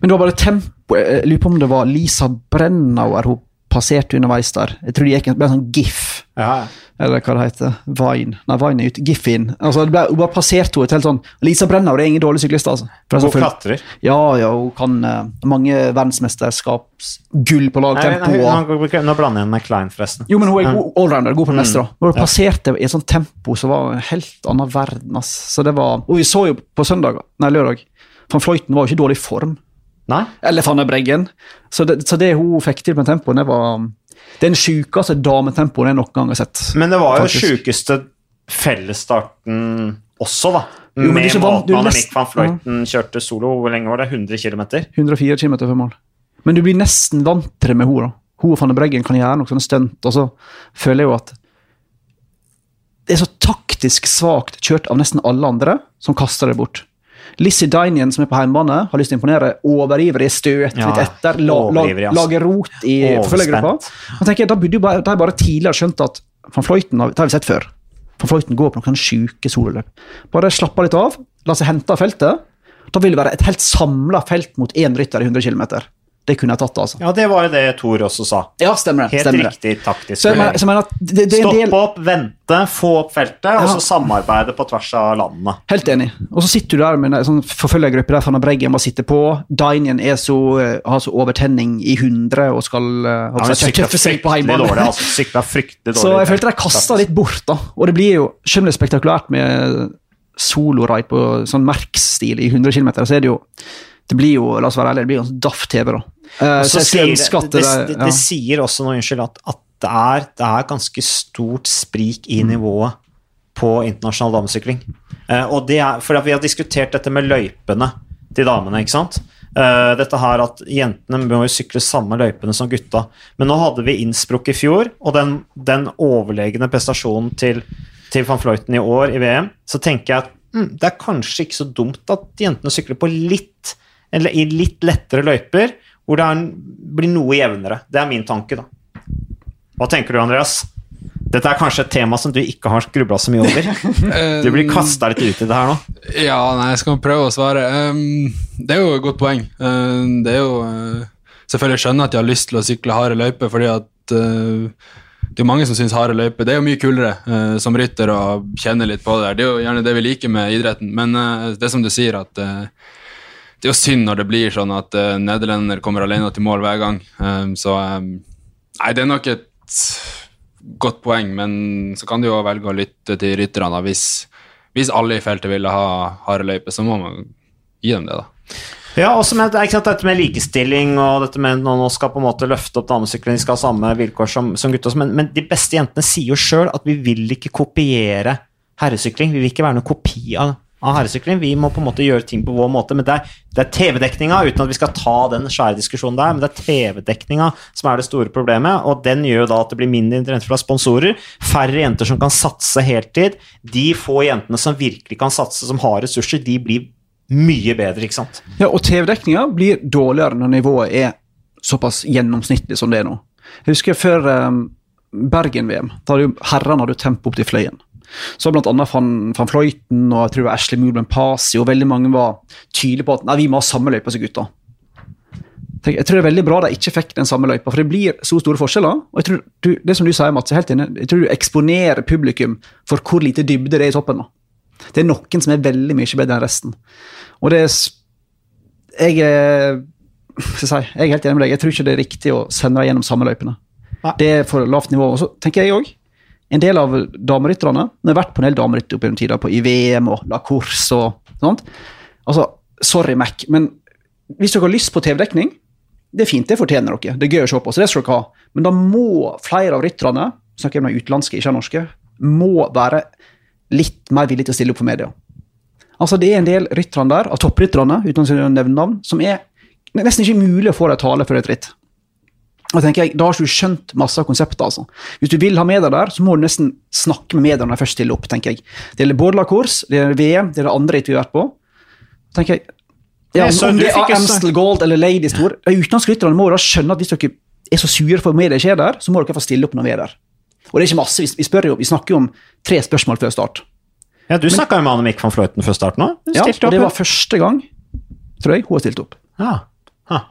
[0.00, 3.38] Men det var bare tempo Jeg lurer på om det var Lisa Brennauer hun
[3.70, 4.76] passerte underveis der.
[4.84, 6.00] Jeg tror det gikk en ble en sånn gif,
[6.36, 6.66] Ja,
[7.00, 7.74] eller hva det heter.
[7.86, 8.38] Vine.
[8.48, 9.02] Nei, Vine er ute.
[9.06, 9.44] Gif-in.
[9.60, 12.68] Altså, det ble, hun bare passerte henne helt sånn Lisa Brennauer er ingen dårlig syklist,
[12.68, 12.88] altså.
[13.12, 13.80] Hun jeg klatrer.
[14.04, 18.30] Ja, ja, hun kan uh, mange verdensmesterskapsgull på lagtempo.
[18.30, 20.26] nei, nå, nå blander jeg henne med Klein, forresten.
[20.30, 21.62] Jo, men hun er god allrounder, god på det Mm.
[21.64, 21.78] meste.
[21.78, 22.06] da.
[22.06, 25.16] Hun passerte i et sånt tempo som var en helt annen verden.
[25.16, 25.30] ass.
[25.56, 27.84] Så det var, Og vi så jo på søndag, nei lørdag,
[28.30, 29.58] van Fløyten var jo ikke i dårlig form.
[30.10, 30.24] Nei?
[30.50, 31.28] Eller Fanne Breggen.
[31.70, 33.84] Så det, så det hun fikk til med tempoen, det var
[34.40, 36.62] den sjukeste dametempoen jeg noen gang har sett.
[36.80, 37.98] Men det var jo den sjukeste
[38.50, 39.58] fellesstarten
[40.20, 40.62] også, da.
[41.00, 43.54] Jo, med ikke måten Annemiek van Fløyten kjørte solo.
[43.62, 44.10] Hvor lenge var det?
[44.10, 44.64] 100 km?
[44.98, 45.92] 104 km før mål.
[46.44, 48.10] Men du blir nesten vant til det med henne.
[48.40, 50.26] Hun og Fanne Breggen kan gjøre noe sånne stunt, og så
[50.72, 51.32] føler jeg jo at
[53.08, 56.84] det er så taktisk svakt kjørt av nesten alle andre som kaster det bort.
[57.40, 59.54] Lizzie Dinian, som er på hjemmebane, har lyst til å imponere.
[59.64, 63.76] Overivrig, støt Ja, litt etter, la, la, la, lager rot i forfølgergruppa.
[64.20, 66.20] Da burde jo bare, de bare tidligere skjønt at
[66.54, 67.64] van Fløyten har, det har vi sett før.
[68.20, 69.88] Van Fløyten går på noen sjuke sololøp.
[70.34, 71.16] Bare slapp litt av,
[71.48, 72.44] la seg hente av feltet.
[72.90, 75.64] Da vil det være et helt samla felt mot én rytter i 100 km.
[76.28, 76.98] Det kunne jeg tatt, altså.
[77.00, 78.40] Ja, det var jo det Thor også sa.
[78.60, 79.16] Ja, stemmer det.
[79.16, 79.52] Helt stemmer det.
[79.54, 80.20] riktig taktisk.
[80.20, 83.70] Så mener, så at det, det en del Stoppe opp, vente, få opp feltet, og
[83.72, 85.56] så samarbeide på tvers av landene.
[85.72, 86.10] Helt enig.
[86.28, 89.20] Og så sitter du der med en sånn forfølgergruppe der Fanna Breggen bare sitter på.
[89.48, 90.36] Dinien er så,
[90.84, 94.68] har så overtenning i 100 og skal uh, Ja, tøffe seg på hjemmebane.
[94.68, 94.86] dårlig.
[94.92, 96.04] Altså, sykla fryktelig dårlig.
[96.04, 97.58] Så jeg følte de kasta litt bort, da.
[97.74, 99.96] Og det blir jo, det er spektakulært med
[100.40, 103.40] soloride på sånn Merx-stil i 100 km, så er det jo
[104.10, 106.00] Det blir jo, la oss være ærlig, det blir sånn daff TV, da.
[106.40, 108.14] Uh, så sier det, det, det, det, ja.
[108.14, 112.98] sier også noe, unnskyld, at, at det, er, det er ganske stort sprik i nivået
[113.60, 114.80] på internasjonal damesykling.
[115.30, 117.92] Uh, og det er, for Vi har diskutert dette med løypene
[118.34, 118.82] til damene.
[118.82, 119.20] ikke sant?
[119.50, 123.06] Uh, dette her at Jentene må jo sykle samme løypene som gutta.
[123.38, 127.62] Men nå hadde vi Innsbruck i fjor, og den, den overlegne prestasjonen til,
[128.10, 131.46] til van Fløyten i år i VM, så tenker jeg at mm, det er kanskje
[131.46, 133.76] ikke så dumt at jentene sykler på litt
[134.10, 136.44] i litt lettere løyper, hvor det er,
[136.98, 137.82] blir noe jevnere.
[137.90, 138.66] Det er min tanke, da.
[139.78, 140.60] Hva tenker du, Andreas?
[141.30, 143.68] Dette er kanskje et tema som du ikke har grubla så mye over.
[144.44, 145.76] Du blir kasta litt ut i det her nå.
[146.18, 147.62] Ja, nei, jeg skal prøve å svare.
[147.90, 149.44] Um, det er jo et godt poeng.
[149.62, 151.06] Um, det er jo uh,
[151.50, 154.90] Selvfølgelig skjønner jeg at jeg har lyst til å sykle harde løyper, fordi at uh,
[155.30, 158.10] det er mange som syns harde løyper Det er jo mye kulere uh, som rytter
[158.10, 158.20] å
[158.58, 159.38] kjenne litt på det der.
[159.38, 161.14] Det er jo gjerne det vi liker med idretten, men
[161.54, 162.42] det er som du sier, at
[163.60, 166.64] det er jo synd når det blir sånn at uh, nederlender kommer alene til mål
[166.64, 167.00] hver gang.
[167.20, 168.12] Um, så um,
[168.80, 169.46] Nei, det er nok et
[170.80, 171.52] godt poeng, men
[172.00, 174.04] så kan du jo velge å lytte til rytterne hvis
[174.76, 175.86] hvis alle i feltet ville ha
[176.26, 177.24] harde løyper, så må man
[177.82, 178.60] gi dem det, da.
[178.98, 182.26] Ja, også med, sant, dette med likestilling og dette med nå nå skal på en
[182.26, 184.96] måte løfte opp damesyklene, de skal ha samme vilkår som, som gutter.
[184.98, 188.36] men, men de beste jentene sier jo sjøl at vi vil ikke kopiere
[188.82, 189.30] herresykling.
[189.30, 191.40] Vi vil ikke være noen kopi av av herresykling.
[191.42, 192.96] Vi må på en måte gjøre ting på vår måte.
[192.96, 196.42] Men det er, er TV-dekninga, uten at vi skal ta den svære diskusjonen der, men
[196.42, 199.92] det er TV-dekninga som er det store problemet, og den gjør da at det blir
[199.92, 201.18] mindre interesse fra sponsorer.
[201.52, 203.36] Færre jenter som kan satse heltid.
[203.62, 206.88] De få jentene som virkelig kan satse, som har ressurser, de blir
[207.30, 208.42] mye bedre, ikke sant.
[208.58, 211.12] Ja, og TV-dekninga blir dårligere når nivået er
[211.62, 213.18] såpass gjennomsnittlig som det er nå.
[213.64, 214.60] Jeg husker før um,
[215.10, 215.90] Bergen-VM.
[216.06, 217.78] Da hadde herrene hadde tempo opp til Fløyen.
[218.40, 221.68] Så blant annet van, van Fløyten og jeg tror det var Ashley Moodman Pasi og
[221.70, 222.40] veldig mange var
[222.74, 224.48] tydelige på at nei, vi må ha samme løype som gutta.
[225.86, 228.18] Jeg tror det er veldig bra de ikke fikk den samme løypa, for det blir
[228.26, 228.98] så store forskjeller.
[229.00, 230.88] og jeg tror du, Det som du sier, Mats, er helt enig.
[230.98, 232.58] Jeg tror du eksponerer publikum
[232.88, 234.20] for hvor lite dybde det er i toppen.
[234.20, 234.28] da.
[234.92, 236.74] Det er noen som er veldig mye bedre enn resten.
[237.40, 237.70] Og det er
[239.00, 239.80] Jeg er,
[240.58, 241.50] si, jeg er helt enig med deg.
[241.54, 243.56] Jeg tror ikke det er riktig å sende deg gjennom samme løypene.
[244.18, 245.12] Det er for lavt nivå.
[245.14, 245.88] Og så tenker jeg òg
[246.50, 250.10] en del av damerytterne har vært på en del damerytter opp gjennom tida, i VM
[250.10, 251.62] og La Course og sånt.
[252.26, 252.46] Altså,
[252.82, 253.68] sorry, Mac, men
[254.38, 255.52] hvis dere har lyst på TV-dekning,
[256.10, 257.14] det er fint, det fortjener dere.
[257.18, 258.46] Det er gøy å se på, så det skal dere ha.
[258.58, 260.26] Men da må flere av rytterne,
[260.58, 261.84] snakker jeg om de utenlandske, ikke norske,
[262.20, 263.04] må være
[263.74, 265.10] litt mer villige til å stille opp for media.
[266.00, 269.44] Altså, det er en del rytterne der, av topprytterne, uten å nevne navn, som er
[269.94, 271.70] nesten ikke mulig å få dem tale før et ritt.
[272.70, 274.60] Da tenker jeg, da har du skjønt masse av konseptet.
[274.62, 274.84] altså.
[275.18, 277.82] Hvis du vil ha medier der, så må du nesten snakke med mediene når de
[277.82, 278.28] først stiller opp.
[278.30, 278.62] tenker jeg.
[278.94, 281.44] Det gjelder både La det gjelder VM, det gjelder andre vi har vært på.
[282.36, 282.62] Tenker jeg,
[283.34, 286.94] ja, om, Om det er Amstel Gold eller Ladies Tour, de utenlandsrytterne må da skjønne
[286.94, 287.32] at hvis dere
[287.70, 289.92] er så sure for medier skjer der, så må dere få stille opp når vi
[289.94, 290.14] er der.
[290.70, 292.30] Og det er ikke masse, vi, jo, vi snakker jo om
[292.66, 293.62] tre spørsmål før start.
[294.30, 296.12] Ja, Du snakka jo med Anne Mikk van Fløyten før start nå.
[296.34, 297.62] Ja, og det var første gang,
[298.42, 299.16] tror jeg, hun har stilt opp.
[299.42, 299.54] Ja.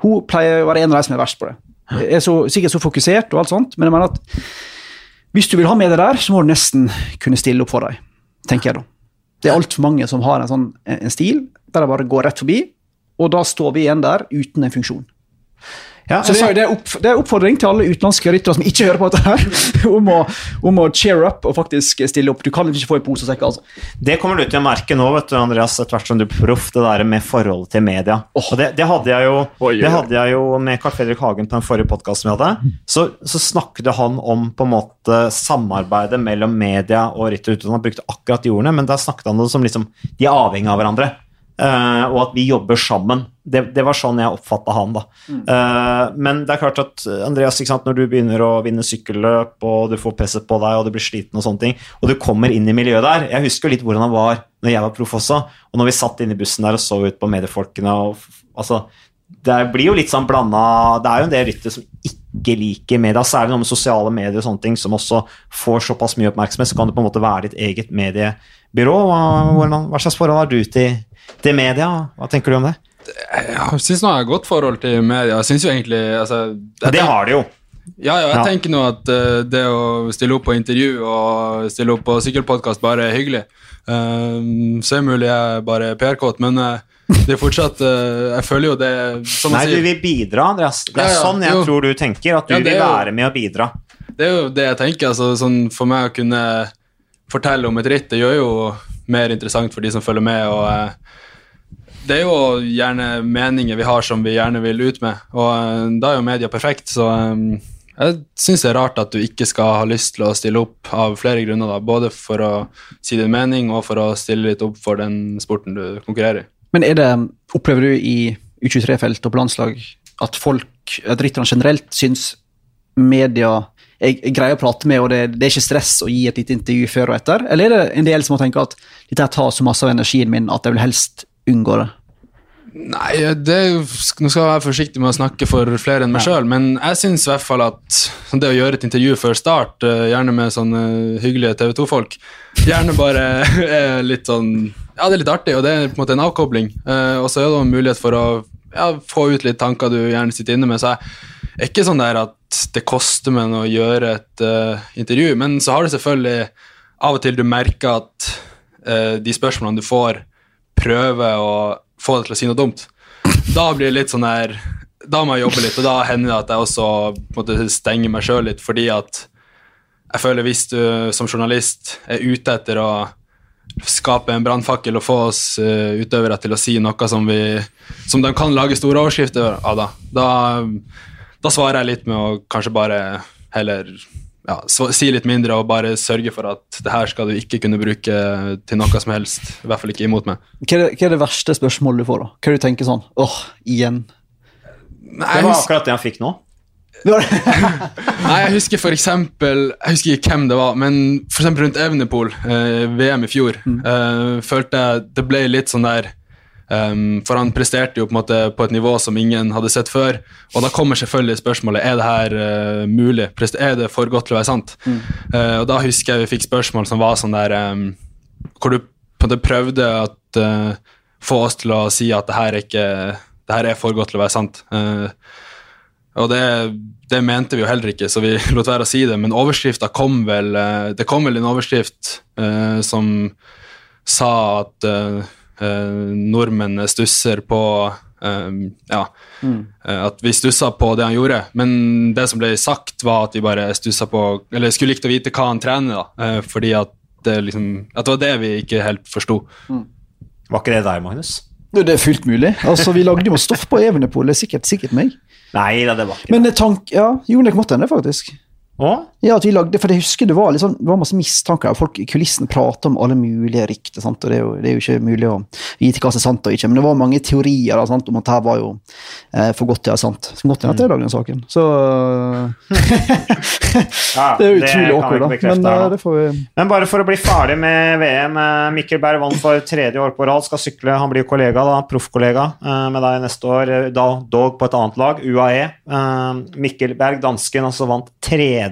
[0.03, 1.57] Hun pleier å være en av de som er verst på det.
[1.89, 4.19] Er så, sikkert så fokusert og alt sånt, men jeg mener at
[5.33, 6.87] hvis du vil ha med det der, så må du nesten
[7.21, 7.97] kunne stille opp for deg,
[8.49, 8.83] tenker jeg da.
[9.39, 12.41] Det er altfor mange som har en sånn en stil der de bare går rett
[12.41, 12.59] forbi,
[13.19, 15.05] og da står vi igjen der uten en funksjon.
[16.09, 18.65] Ja, Så det er, det er, opp, det er oppfordring til alle utenlandske ryttere som
[18.65, 19.43] ikke hører på dette her,
[19.97, 20.17] om å,
[20.65, 22.41] om å cheer up og faktisk stille opp.
[22.45, 23.61] Du kan ikke få i pose og sekk, altså.
[24.01, 26.33] Det kommer du til å merke nå, vet du, Andreas, etter hvert som du er
[26.33, 28.19] proff, det der med forholdet til media.
[28.39, 29.37] Og det, det, hadde jeg jo,
[29.69, 32.73] det hadde jeg jo med Carl Fredrik Hagen på den forrige podkasten vi hadde.
[32.89, 37.77] Så, så snakket han om på en måte samarbeidet mellom media og rytterutøverne.
[37.77, 40.73] Han brukte akkurat de ordene, men da snakket han det som liksom de er avhengig
[40.73, 41.11] av hverandre.
[41.59, 43.25] uh, og at vi jobber sammen.
[43.49, 45.03] Det, det var sånn jeg oppfatta han, da.
[45.29, 49.57] Eh, men det er klart at Andreas, ikke sant, når du begynner å vinne sykkelløp,
[49.65, 52.17] og du får presset på deg, og du blir sliten og sånne ting, og du
[52.21, 54.95] kommer inn i miljøet der Jeg husker jo litt hvordan han var når jeg var
[54.95, 57.93] proff også, og når vi satt inne i bussen der og så ut på mediefolkene
[58.05, 58.25] og
[58.59, 58.83] altså
[59.45, 60.61] det blir jo litt sånn blanda
[61.03, 64.39] Det er jo en del ryttere som ikke liker media, særlig noe med sosiale medier
[64.39, 65.21] og sånne ting, som også
[65.61, 68.95] får såpass mye oppmerksomhet, så kan det på en måte være ditt eget mediebyrå.
[69.09, 70.99] Hva, hva slags forhold har du til,
[71.43, 71.89] til media?
[72.17, 72.75] Hva tenker du om det?
[73.09, 75.37] Jeg syns nå jeg har et godt forhold til media.
[75.39, 76.39] Jeg synes jo egentlig altså,
[76.83, 77.45] jeg Det har de jo.
[77.97, 78.43] Ja, ja, jeg Ja.
[78.45, 82.81] tenker nå at uh, det å stille opp på intervju og stille opp på sykkelpodkast
[82.81, 83.43] bare er hyggelig.
[83.89, 86.77] Um, så er mulig jeg er bare PR-kåt, men uh,
[87.25, 88.89] det er fortsatt uh, Jeg føler jo det
[89.31, 90.83] Som Nei, du vil bidra, Andreas.
[90.85, 91.63] Det er Ja, sånn jeg jo.
[91.65, 93.71] tror du tenker, at du vil er jo- være med å bidra.
[94.19, 95.07] det er jo det jeg tenker.
[95.09, 96.43] Altså, sånn, for meg å kunne
[97.31, 98.49] fortelle om et ritt, det gjør jo
[99.09, 100.45] mer interessant for de som følger med.
[100.47, 100.91] og
[102.09, 105.83] det er jo gjerne meninger vi har som vi gjerne vil ut med, og eh,
[106.01, 106.89] da er jo media perfekt.
[106.89, 107.59] Så eh,
[107.99, 110.89] jeg syns det er rart at du ikke skal ha lyst til å stille opp
[110.95, 111.69] av flere grunner.
[111.69, 112.51] da, Både for å
[113.05, 116.49] si din mening og for å stille litt opp for den sporten du konkurrerer i.
[116.73, 117.09] Men er det,
[117.57, 118.17] opplever du i
[118.63, 119.77] U23-felt og på landslag
[120.23, 122.33] at folk, at rytterne generelt, syns
[122.99, 123.51] media
[123.99, 126.55] er, greie å prate med, og det, det er ikke stress å gi et lite
[126.55, 127.45] intervju før og etter?
[127.51, 128.75] Eller er det en del som må tenke at
[129.11, 131.89] dette tar så masse av energien min at jeg vil helst unngå det?
[132.73, 136.45] Nei, det, nå skal jeg være forsiktig med å snakke for flere enn meg sjøl,
[136.49, 138.01] men jeg syns i hvert fall at
[138.35, 140.83] det å gjøre et intervju før start, eh, gjerne med sånne
[141.23, 142.19] hyggelige TV 2-folk,
[142.67, 143.25] gjerne bare
[143.79, 144.51] er litt sånn
[144.99, 146.73] Ja, det er litt artig, og det er på en måte en avkobling.
[146.83, 148.23] Eh, og så er det en mulighet for å
[148.75, 150.81] ja, få ut litt tanker du gjerne sitter inne med.
[150.81, 155.33] Så jeg er ikke sånn der at det koster meg å gjøre et uh, intervju,
[155.39, 156.49] men så har du selvfølgelig
[157.07, 158.29] av og til du merker at
[158.87, 160.21] uh, de spørsmålene du får,
[160.79, 161.53] prøver å
[162.01, 162.85] få deg til å si noe dumt.
[163.53, 164.55] Da blir det litt sånn der
[165.09, 166.87] Da må jeg jobbe litt, og da hender det at jeg også
[167.35, 169.23] måtte stenge meg sjøl litt, fordi at
[170.09, 170.81] jeg føler hvis du
[171.15, 172.89] som journalist er ute etter å
[173.85, 177.57] skape en brannfakkel og få oss uh, utøvere til å si noe som, vi,
[178.09, 180.29] som de kan lage store overskrifter av, da, da,
[181.39, 182.99] da svarer jeg litt med å kanskje bare
[183.55, 183.93] heller
[184.49, 187.61] ja, så, si litt mindre og bare sørge for at det her skal du ikke
[187.61, 188.19] kunne bruke
[188.65, 189.51] til noe som helst.
[189.61, 190.41] I hvert fall ikke imot meg.
[190.63, 192.29] Hva er, det, hva er det verste spørsmålet du får, da?
[192.33, 193.39] Hva er det du tenker sånn åh,
[193.69, 194.03] igjen?
[195.09, 196.35] Nei, Det var husker, akkurat det han fikk nå.
[197.05, 200.97] nei, jeg husker for eksempel Jeg husker ikke hvem det var, men
[201.31, 205.87] for eksempel rundt Evenepool, eh, VM i fjor, eh, følte jeg det ble litt sånn
[205.87, 206.09] der
[206.75, 210.21] ehm, For han presterte jo på på et nivå som ingen hadde sett før.
[210.55, 213.29] Og da kommer selvfølgelig spørsmålet er det her uh, mulig.
[213.59, 214.77] Er det for godt til å være sant?
[214.87, 217.95] Eh, og da husker jeg vi fikk spørsmål som var sånn der um,
[218.59, 220.05] Hvor du på en måte prøvde å
[220.39, 220.75] uh,
[221.19, 222.85] få oss til å si at det her er ikke
[223.49, 224.61] det her er for godt til å være sant.
[224.69, 225.09] Eh,
[226.19, 226.43] og det,
[227.09, 229.17] det mente vi jo heller ikke, så vi lot være å si det.
[229.17, 233.31] Men overskrifta kom vel eh, Det kom vel en overskrift eh, som
[234.09, 234.85] sa at
[235.61, 237.61] eh, nordmenn stusser på
[238.21, 238.47] eh,
[238.91, 239.01] Ja,
[239.43, 241.43] eh, at vi stussa på det han gjorde.
[241.53, 244.23] Men det som ble sagt, var at vi bare stussa på
[244.55, 246.07] Eller skulle likt å vite hva han trener, da.
[246.19, 246.93] Uh, fordi at
[247.25, 249.41] det, liksom, at det var det vi ikke helt forsto.
[250.49, 251.33] Var ikke det deg, Magnus?
[251.75, 252.55] Det er fullt mulig.
[252.65, 255.11] Altså, Vi lagde jo stoff på Evenepolet, er sikkert, sikkert meg.
[255.53, 258.31] Nei da, det var ikke Men det tank, ja, jo, det måtte hende, faktisk.
[258.79, 258.89] Å?
[259.19, 261.73] Ja, at vi lagde, for jeg husker det var, liksom, det var masse mistanker.
[261.75, 263.99] Folk i kulissen prata om alle mulige rykter.
[263.99, 265.33] sant, og det er, jo, det er jo ikke mulig å
[265.81, 266.69] vite hva som er sant og ikke.
[266.71, 268.69] Men det var mange teorier da, sant, om at her var jo
[269.35, 270.29] eh, for godt til å være sant.
[270.39, 271.41] Så godt til at jeg lagde den saken.
[271.51, 271.65] Så
[274.39, 275.29] det er utrolig awkward, da.
[275.49, 276.25] Men her eh, det får vi
[276.61, 278.39] Men bare for å bli ferdig med VM.
[278.45, 280.47] eh, Mikkel Berg vant for tredje år på rad.
[280.47, 283.75] Skal sykle, Han blir kollega, da, proffkollega eh, med deg neste år.
[283.91, 285.67] Da, dog på et annet lag, UAE.
[286.55, 288.68] Mikkel Berg, dansken, altså vant tredje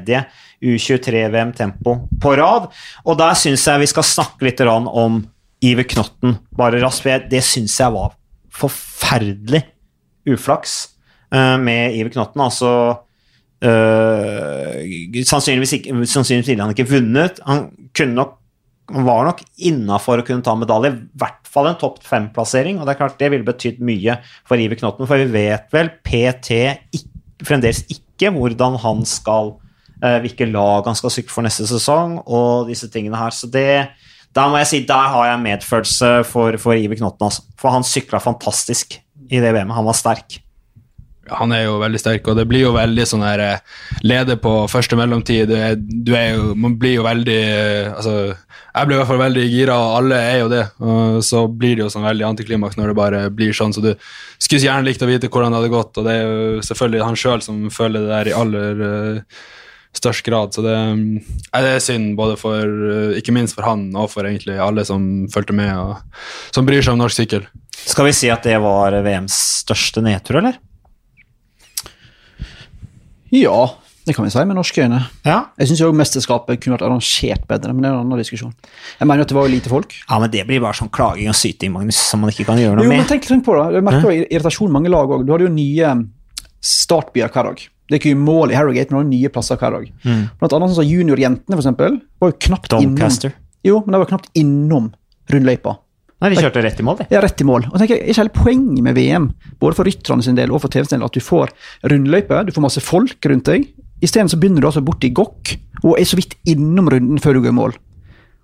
[0.64, 2.70] U23-VM tempo på rad.
[3.06, 5.24] Og der syns jeg vi skal snakke litt om
[5.66, 6.38] Iver Knotten.
[6.58, 8.16] Bare raskt, det syns jeg var
[8.58, 9.64] forferdelig
[10.28, 10.80] uflaks
[11.34, 12.41] eh, med Iver Knotten.
[12.41, 12.72] Altså
[13.62, 17.41] øh, sannsynligvis, ikke, sannsynligvis ville han ikke vunnet.
[17.45, 18.36] Han kunne nok
[18.88, 22.78] han var nok innafor å kunne ta medalje, i hvert fall en topp fem-plassering.
[22.80, 24.16] Og det er klart det ville betydd mye
[24.48, 26.62] for Iver Knotten, for vi vet vel PT
[26.95, 27.10] ikke,
[27.43, 29.58] fremdeles ikke hvordan han skal
[29.98, 33.34] Hvilke lag han skal sykle for neste sesong, og disse tingene her.
[33.34, 33.89] Så det
[34.38, 37.45] der må jeg si, der har jeg medfølelse for, for Iver Knotten, altså.
[37.58, 39.00] For han sykla fantastisk
[39.32, 39.76] i det VM-et.
[39.76, 40.38] Han var sterk.
[41.28, 44.52] Han er jo veldig sterk, og det blir jo veldig sånn her eh, Leder på
[44.72, 45.50] første mellomtid.
[45.50, 48.14] Du er, du er jo, man blir jo veldig eh, Altså,
[48.78, 50.64] jeg blir i hvert fall veldig gira, og alle er jo det.
[50.86, 53.74] Og så blir det jo sånn veldig antiklimaks når det bare blir sånn.
[53.76, 53.89] Så du
[54.38, 57.20] skulle gjerne likt å vite hvordan det hadde gått, og det er jo selvfølgelig han
[57.20, 59.39] sjøl som føler det der i aller eh,
[59.95, 60.53] størst grad.
[60.55, 64.27] Så det, nei, det er synd, både for eh, ikke minst for han og for
[64.27, 67.47] egentlig alle som fulgte med, og som bryr seg om norsk sykkel.
[67.88, 70.57] Skal vi si at det var VMs største nedtur, eller?
[73.33, 73.59] Ja,
[74.07, 75.01] det kan vi si med norske øyne.
[75.27, 75.39] Ja.
[75.59, 78.53] Jeg syns mesterskapet kunne vært arrangert bedre, men det er en annen diskusjon.
[79.01, 79.95] Jeg mener at det var jo lite folk.
[79.99, 82.79] ja, men det blir bare sånn klaging og syting, Magnus, som man ikke kan gjøre
[82.79, 83.65] noe Jo, men tenk, tenk på det.
[83.75, 85.25] Jeg merker jo irritasjon mange lag òg.
[85.27, 85.91] Du hadde jo nye
[86.63, 87.65] startbyer hver dag.
[87.88, 89.89] Det er ikke mål i Harrogate, men det var nye plasser hver dag.
[90.03, 93.31] Blant annet sånn som juniorjentene, for eksempel, var jo knapt Doncaster.
[93.31, 94.89] innom Jo, men de var knapt innom
[95.31, 95.77] rundløypa.
[96.17, 97.05] Nei, de kjørte rett i mål, de.
[97.13, 97.67] Er rett i mål.
[97.69, 99.27] Og tenker Er ikke hele poenget med VM,
[99.61, 101.51] både for rytterne sin del og for TV sin del, at du får
[101.91, 103.67] rundløype, du får masse folk rundt deg.
[104.01, 107.43] Isteden så begynner du altså borti gokk og er så vidt innom runden før du
[107.45, 107.75] går i mål.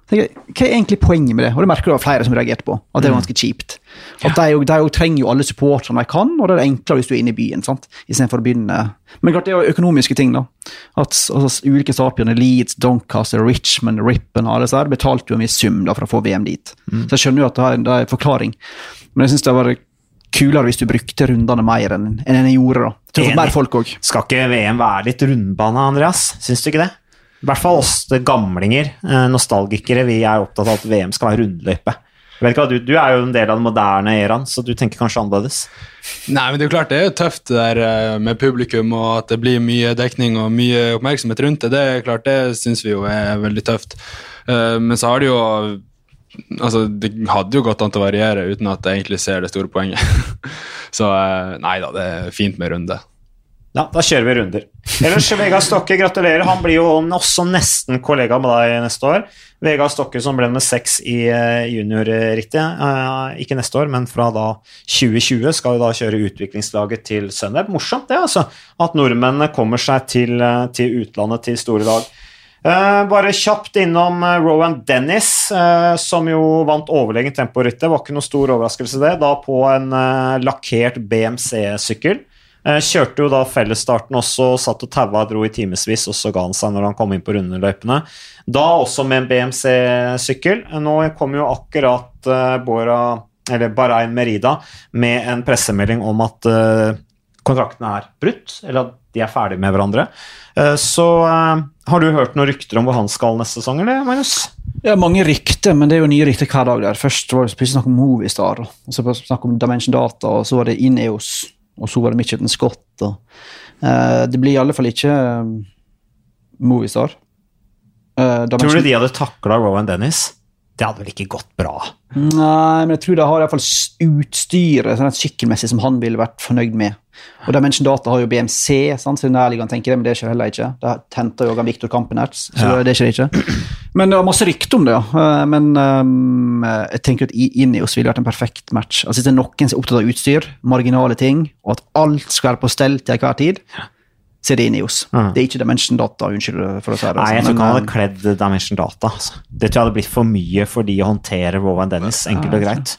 [0.09, 1.53] Tenker Hva er egentlig poenget med det?
[1.55, 2.77] Og det merker du av flere som reagerte på.
[2.93, 3.79] At det var ganske kjipt.
[4.23, 7.13] At De, de trenger jo alle supporterne de kan, og det er enklere hvis du
[7.15, 7.63] er inne i byen.
[7.65, 7.87] sant?
[8.07, 8.77] Istedenfor å begynne
[9.21, 10.45] Men klart det er jo økonomiske ting, da.
[10.97, 15.57] At altså, ulike startbyene, Leeds, Doncaster, Richmond, Rippen, alle disse her, betalte jo en viss
[15.59, 16.73] sum da for å få VM dit.
[16.89, 18.55] Så jeg skjønner jo at det er, det er en forklaring.
[19.13, 19.73] Men jeg syns det var
[20.33, 22.87] kulere hvis du brukte rundene mer enn enn en gjorde.
[22.87, 22.95] da.
[23.11, 23.37] Jeg tror Enig.
[23.37, 23.99] mer folk også.
[24.01, 26.23] Skal ikke VM være litt rundbane, Andreas?
[26.41, 26.91] Syns du ikke det?
[27.43, 31.43] I hvert fall oss gamlinger, eh, nostalgikere, vi er opptatt av at VM skal være
[31.43, 31.95] rundløype.
[32.41, 35.21] Vet du, du er jo en del av den moderne eraen, så du tenker kanskje
[35.21, 35.59] annerledes.
[36.27, 38.91] Nei, men det er jo klart det er jo tøft det der eh, med publikum,
[38.97, 41.71] og at det blir mye dekning og mye oppmerksomhet rundt det.
[41.75, 43.95] Det er klart, det syns vi jo er veldig tøft.
[44.49, 45.39] Eh, Men så har det jo
[46.34, 49.51] Altså, det hadde jo gått an til å variere uten at jeg egentlig ser det
[49.51, 50.01] store poenget.
[50.97, 52.97] Så eh, nei da, det er fint med runde.
[53.73, 54.65] Ja, da kjører vi runder.
[55.05, 56.43] Ellers, Vegard Stokke, gratulerer.
[56.45, 59.23] Han blir jo også nesten kollega med deg neste år.
[59.64, 62.59] Vegard Stokke som ble med seks i eh, juniorrittet.
[62.59, 64.47] Eh, ikke neste år, men fra da
[64.91, 67.72] 2020 skal jo da kjøre utviklingslaget til Sunweb.
[67.72, 68.43] Morsomt det, altså.
[68.84, 72.11] At nordmennene kommer seg til, eh, til utlandet til store dag.
[72.64, 77.88] Eh, bare kjapt innom Rowan Dennis, eh, som jo vant overlegent temporittet.
[77.88, 79.16] Var ikke noe stor overraskelse, det.
[79.24, 79.89] Da på en
[80.43, 82.26] lakkert BMC-sykkel.
[82.64, 86.45] Eh, kjørte jo da fellesstarten også, satt og taua dro i timevis, og så ga
[86.45, 87.99] han seg når han kom inn på rundeløypene.
[88.47, 90.66] Da også med en BMC-sykkel.
[90.84, 93.01] Nå kom jo akkurat uh, Bora,
[93.76, 94.57] Bahrain Merida
[94.95, 96.47] med en pressemelding om at
[97.43, 100.05] kontraktene er brutt, eller at de er ferdige med hverandre.
[100.80, 104.32] Så har du hørt noen rykter om hvor han skal neste sesong, eller Magnus?
[104.86, 106.86] Ja, mange rykter, men det er jo nye rykter hver dag.
[106.86, 106.99] der.
[106.99, 110.61] Først var det plutselig snakk om Movistar, og så snakk om Dimension Data, og så
[110.61, 111.34] var det Ineos
[111.80, 112.86] og så var det Mitchelton Scott.
[113.05, 113.17] Og,
[113.84, 115.57] uh, det blir i alle fall ikke um,
[116.63, 117.15] Movistar.
[118.19, 120.32] Uh, Tror du de hadde takla Rowan Dennis?
[120.78, 121.76] Det hadde vel ikke gått bra?
[122.17, 126.19] Nei, men jeg tror de har i hvert fall utstyret sånn sykkelmessig som han ville
[126.21, 126.97] vært fornøyd med.
[127.47, 129.22] Og Dimension Data har jo BMC, sant?
[129.22, 130.74] så nærliggende tenker det, men det skjer heller ikke.
[130.82, 132.84] Det henter jo Victor Kampenertz, så ja.
[132.88, 133.30] det skjer ikke.
[133.93, 135.03] Men det var masse rykte om det, ja.
[135.22, 139.03] Eh, men um, jeg tenker at Ineos ville vært en perfekt match.
[139.05, 142.34] Altså Hvis det er noen som er opptatt av utstyr, marginale ting, og at alt
[142.34, 143.61] skal være på stell til enhver tid,
[144.43, 145.03] så er det Ineos.
[145.14, 145.30] Mm.
[145.32, 146.28] Det er ikke Dimension Data.
[146.34, 147.14] Unnskyld for å si det.
[147.16, 149.14] Nei, jeg tror ikke han hadde kledd Dimension Data.
[149.14, 149.39] Altså.
[149.47, 152.66] Det tror jeg hadde blitt for mye for de å håndtere Rowan Dennis, enkelt og
[152.66, 152.97] greit.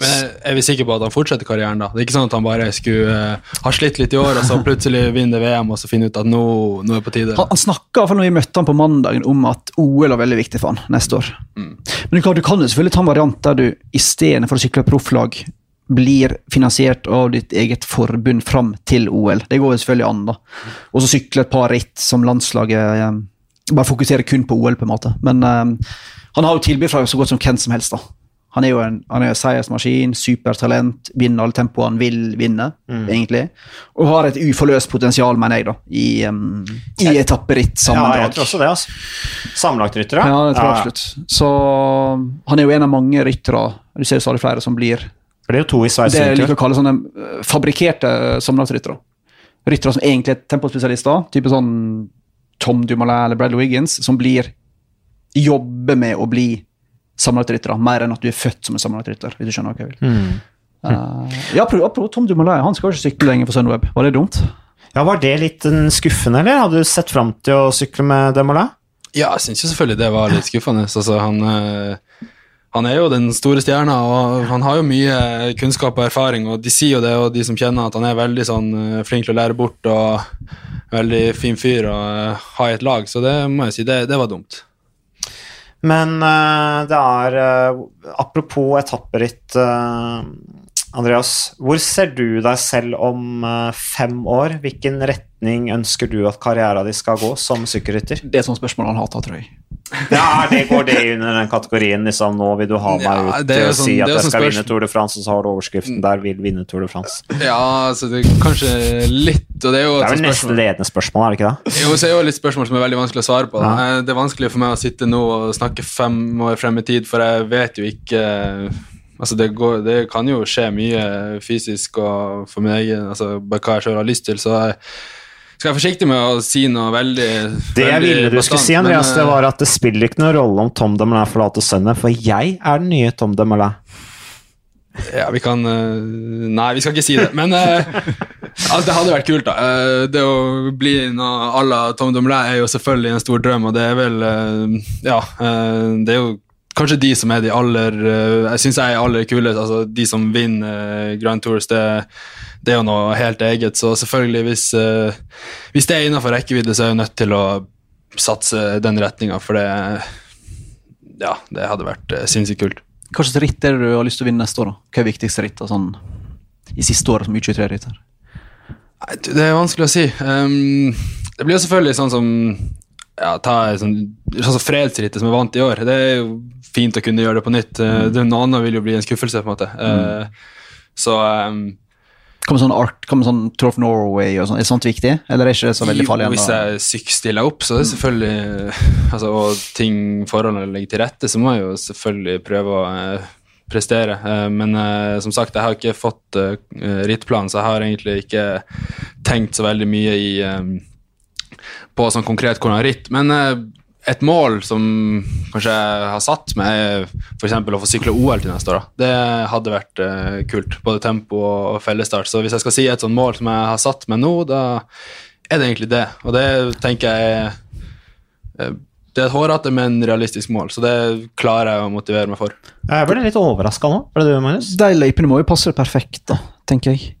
[0.00, 1.90] Men er vi sikre på at han fortsetter karrieren, da?
[1.92, 4.48] Det er ikke sånn at han bare skulle uh, ha slitt litt i år, og
[4.48, 6.42] så plutselig vinne VM og så finne ut at nå,
[6.86, 7.36] nå er det på tide?
[7.38, 10.62] Han, han snakka når vi møtte han på mandagen om at OL er veldig viktig
[10.62, 11.30] for han neste år.
[11.60, 11.72] Mm.
[12.10, 15.42] Men du kan jo selvfølgelig ta en variant der du istedenfor å sykle profflag
[15.90, 19.42] blir finansiert av ditt eget forbund fram til OL.
[19.50, 20.36] Det går jo selvfølgelig an, da.
[20.94, 23.26] Og så sykle et par ritt som landslaget um,
[23.70, 25.12] Bare fokusere kun på OL, på en måte.
[25.22, 25.76] Men um,
[26.34, 28.00] han har jo tilbud fra så godt som hvem som helst, da.
[28.56, 32.66] Han er jo en, han er en seiersmaskin, supertalent, vinner alle tempoene han vil vinne,
[32.90, 33.04] mm.
[33.04, 33.44] egentlig.
[33.94, 36.64] Og har et uforløst potensial, mener jeg, da, i, um,
[36.98, 38.18] i etapperitt sammenlagt.
[38.18, 38.96] Ja, jeg tror også det, altså.
[39.60, 40.24] Sammenlagtryttere?
[40.26, 41.30] Ja, det tror jeg absolutt.
[41.30, 41.50] Så
[42.50, 43.62] han er jo en av mange ryttere.
[43.94, 45.04] Du ser jo stadig flere som blir
[45.46, 46.16] For det er jo to i Sveits.
[46.16, 48.10] Det jeg liker å kalle sånne eh, fabrikkerte
[48.42, 48.96] sammenlagtryttere.
[49.70, 51.70] Ryttere som egentlig er tempospesialister, type sånn
[52.60, 54.50] Tom Dumoulin eller Bradley Wiggins, som blir
[55.38, 56.48] jobber med å bli
[57.20, 59.36] sammenlagtrytter, mer enn at du er født som en sammenlagtrytter.
[59.38, 60.10] hvis du skjønner hva jeg vil.
[60.10, 60.40] Mm.
[60.80, 63.86] Uh, ja, prøv, Tom Dumoulin han skal jo ikke sykle lenger for Sunweb.
[63.94, 64.40] Var det dumt?
[64.94, 66.64] Ja, Var det litt skuffende, eller?
[66.64, 68.72] Hadde du sett fram til å sykle med Dumoulin?
[69.12, 70.86] Ja, jeg syns selvfølgelig det var litt skuffende.
[70.86, 72.26] Altså, han, uh,
[72.76, 75.20] han, er jo den store stjerna, og han har jo mye
[75.60, 76.48] kunnskap og erfaring.
[76.48, 79.04] og De sier jo det, og de som kjenner at han er veldig sånn, uh,
[79.06, 80.24] flink til å lære bort og
[80.90, 82.00] veldig fin fyr å
[82.56, 84.64] ha i et lag, så det må jeg si, det, det var dumt.
[85.86, 87.84] Men uh, det er uh,
[88.20, 90.20] Apropos etapperitt, uh,
[90.92, 91.54] Andreas.
[91.60, 93.44] Hvor ser du deg selv om
[93.76, 94.58] fem år?
[94.64, 98.20] Hvilken retning ønsker du at karrieren din skal gå som sykkelrytter?
[98.24, 99.48] Det er sånn spørsmål han hater, tror jeg.
[100.10, 102.04] Ja, det Går det under den kategorien?
[102.04, 104.46] liksom, Nå vil du ha meg ja, ut å sånn, si at jeg skal spørsmål.
[104.46, 107.24] vinne Tour de France, og så har du overskriften der 'vil vinne Tour de France'.
[107.40, 108.70] Ja, altså det er kanskje
[109.10, 111.82] litt og Det er jo det er vel nesten ledende spørsmål, er det ikke det?
[111.82, 113.60] Jo, så er det jo litt spørsmål som er veldig vanskelig å svare på.
[113.60, 114.00] Ja.
[114.00, 117.06] Det er vanskelig for meg å sitte nå og snakke fem år frem i tid,
[117.06, 118.22] for jeg vet jo ikke
[119.20, 123.60] Altså det, går, det, kan jo skje mye fysisk og for min egen altså bare
[123.60, 124.38] hva jeg sjøl har lyst til.
[124.40, 124.76] så jeg
[125.60, 127.32] skal jeg forsiktig med å si noe veldig
[127.76, 130.64] Det jeg ville du skulle si, Andreas, det var at det spiller ikke noen rolle
[130.64, 133.76] om Tom Demoulin forlater sønnen, for jeg er den nye Tom Demoulin.
[135.12, 136.00] Ja, vi kan uh,
[136.50, 137.28] Nei, vi skal ikke si det.
[137.36, 137.84] Men uh,
[138.72, 139.68] altså, det hadde vært kult, da.
[140.10, 143.76] Det å bli noe à la Tom Demoulin er jo selvfølgelig en stor drøm, og
[143.76, 144.16] det er vel
[145.04, 145.20] Ja,
[146.00, 146.38] det er jo
[146.78, 147.96] kanskje de som er de aller
[148.54, 149.60] Jeg syns jeg er aller kulest.
[149.60, 152.06] Altså, de som vinner Grand Tours, det er
[152.60, 153.78] det er jo noe helt eget.
[153.80, 157.44] Så selvfølgelig, hvis, uh, hvis det er innenfor rekkevidde, så er jeg nødt til å
[158.20, 159.66] satse den retninga, for det
[161.20, 162.84] Ja, det hadde vært uh, sinnssykt kult.
[163.10, 164.70] Hva slags ritt er det du har lyst til å vinne neste år?
[164.70, 164.76] da?
[164.92, 165.88] Hva er viktigste rittet sånn,
[166.76, 167.96] i siste året som U23-rytter?
[169.26, 170.04] Det er vanskelig å si.
[170.20, 170.92] Um,
[171.36, 172.26] det blir jo selvfølgelig sånn som
[173.20, 173.94] ja, ta sånn,
[174.36, 175.82] sånn som fredsrittet som er vant i år.
[175.88, 176.40] Det er jo
[176.70, 177.80] fint å kunne gjøre det på nytt.
[177.80, 178.12] Mm.
[178.14, 179.68] det Noe annet vil jo bli en skuffelse, på en måte.
[179.74, 180.42] Mm.
[181.00, 181.62] Så um,
[182.56, 185.70] med sånn art, kommer sånn Trough Norway og sånn, Er sånt viktig, eller er ikke
[185.70, 186.26] det så veldig farlig?
[186.26, 188.78] Jo, hvis jeg sykstiller opp, så er det selvfølgelig
[189.14, 189.98] altså, Og ting
[190.30, 193.32] forholdene ligger til rette, så må jeg jo selvfølgelig prøve å eh,
[193.70, 194.18] prestere.
[194.20, 196.38] Eh, men eh, som sagt, jeg har ikke fått
[197.10, 198.46] rittplan, så jeg har egentlig ikke
[199.26, 200.30] tenkt så veldig mye i
[201.98, 203.10] på sånn konkret hvordan ritt.
[203.12, 203.32] Men
[204.08, 204.82] et mål som
[205.52, 207.52] kanskje jeg har satt meg, er f.eks.
[207.52, 208.80] å få sykle OL til neste år.
[208.80, 209.02] Da.
[209.02, 210.78] Det hadde vært eh, kult.
[210.86, 212.30] Både tempo og fellesstart.
[212.30, 214.62] Så hvis jeg skal si et sånt mål som jeg har satt meg nå, da
[215.50, 216.06] er det egentlig det.
[216.24, 216.46] Og det
[216.80, 218.78] tenker jeg er uh,
[219.10, 220.92] det er et hårete, men realistisk mål, så det
[221.40, 222.54] klarer jeg å motivere meg for.
[222.86, 224.04] Jeg ble litt overraska nå.
[224.14, 224.68] Ble du, Magnus?
[224.78, 226.38] De løypene må jo passe perfekt, da,
[226.70, 227.16] tenker jeg.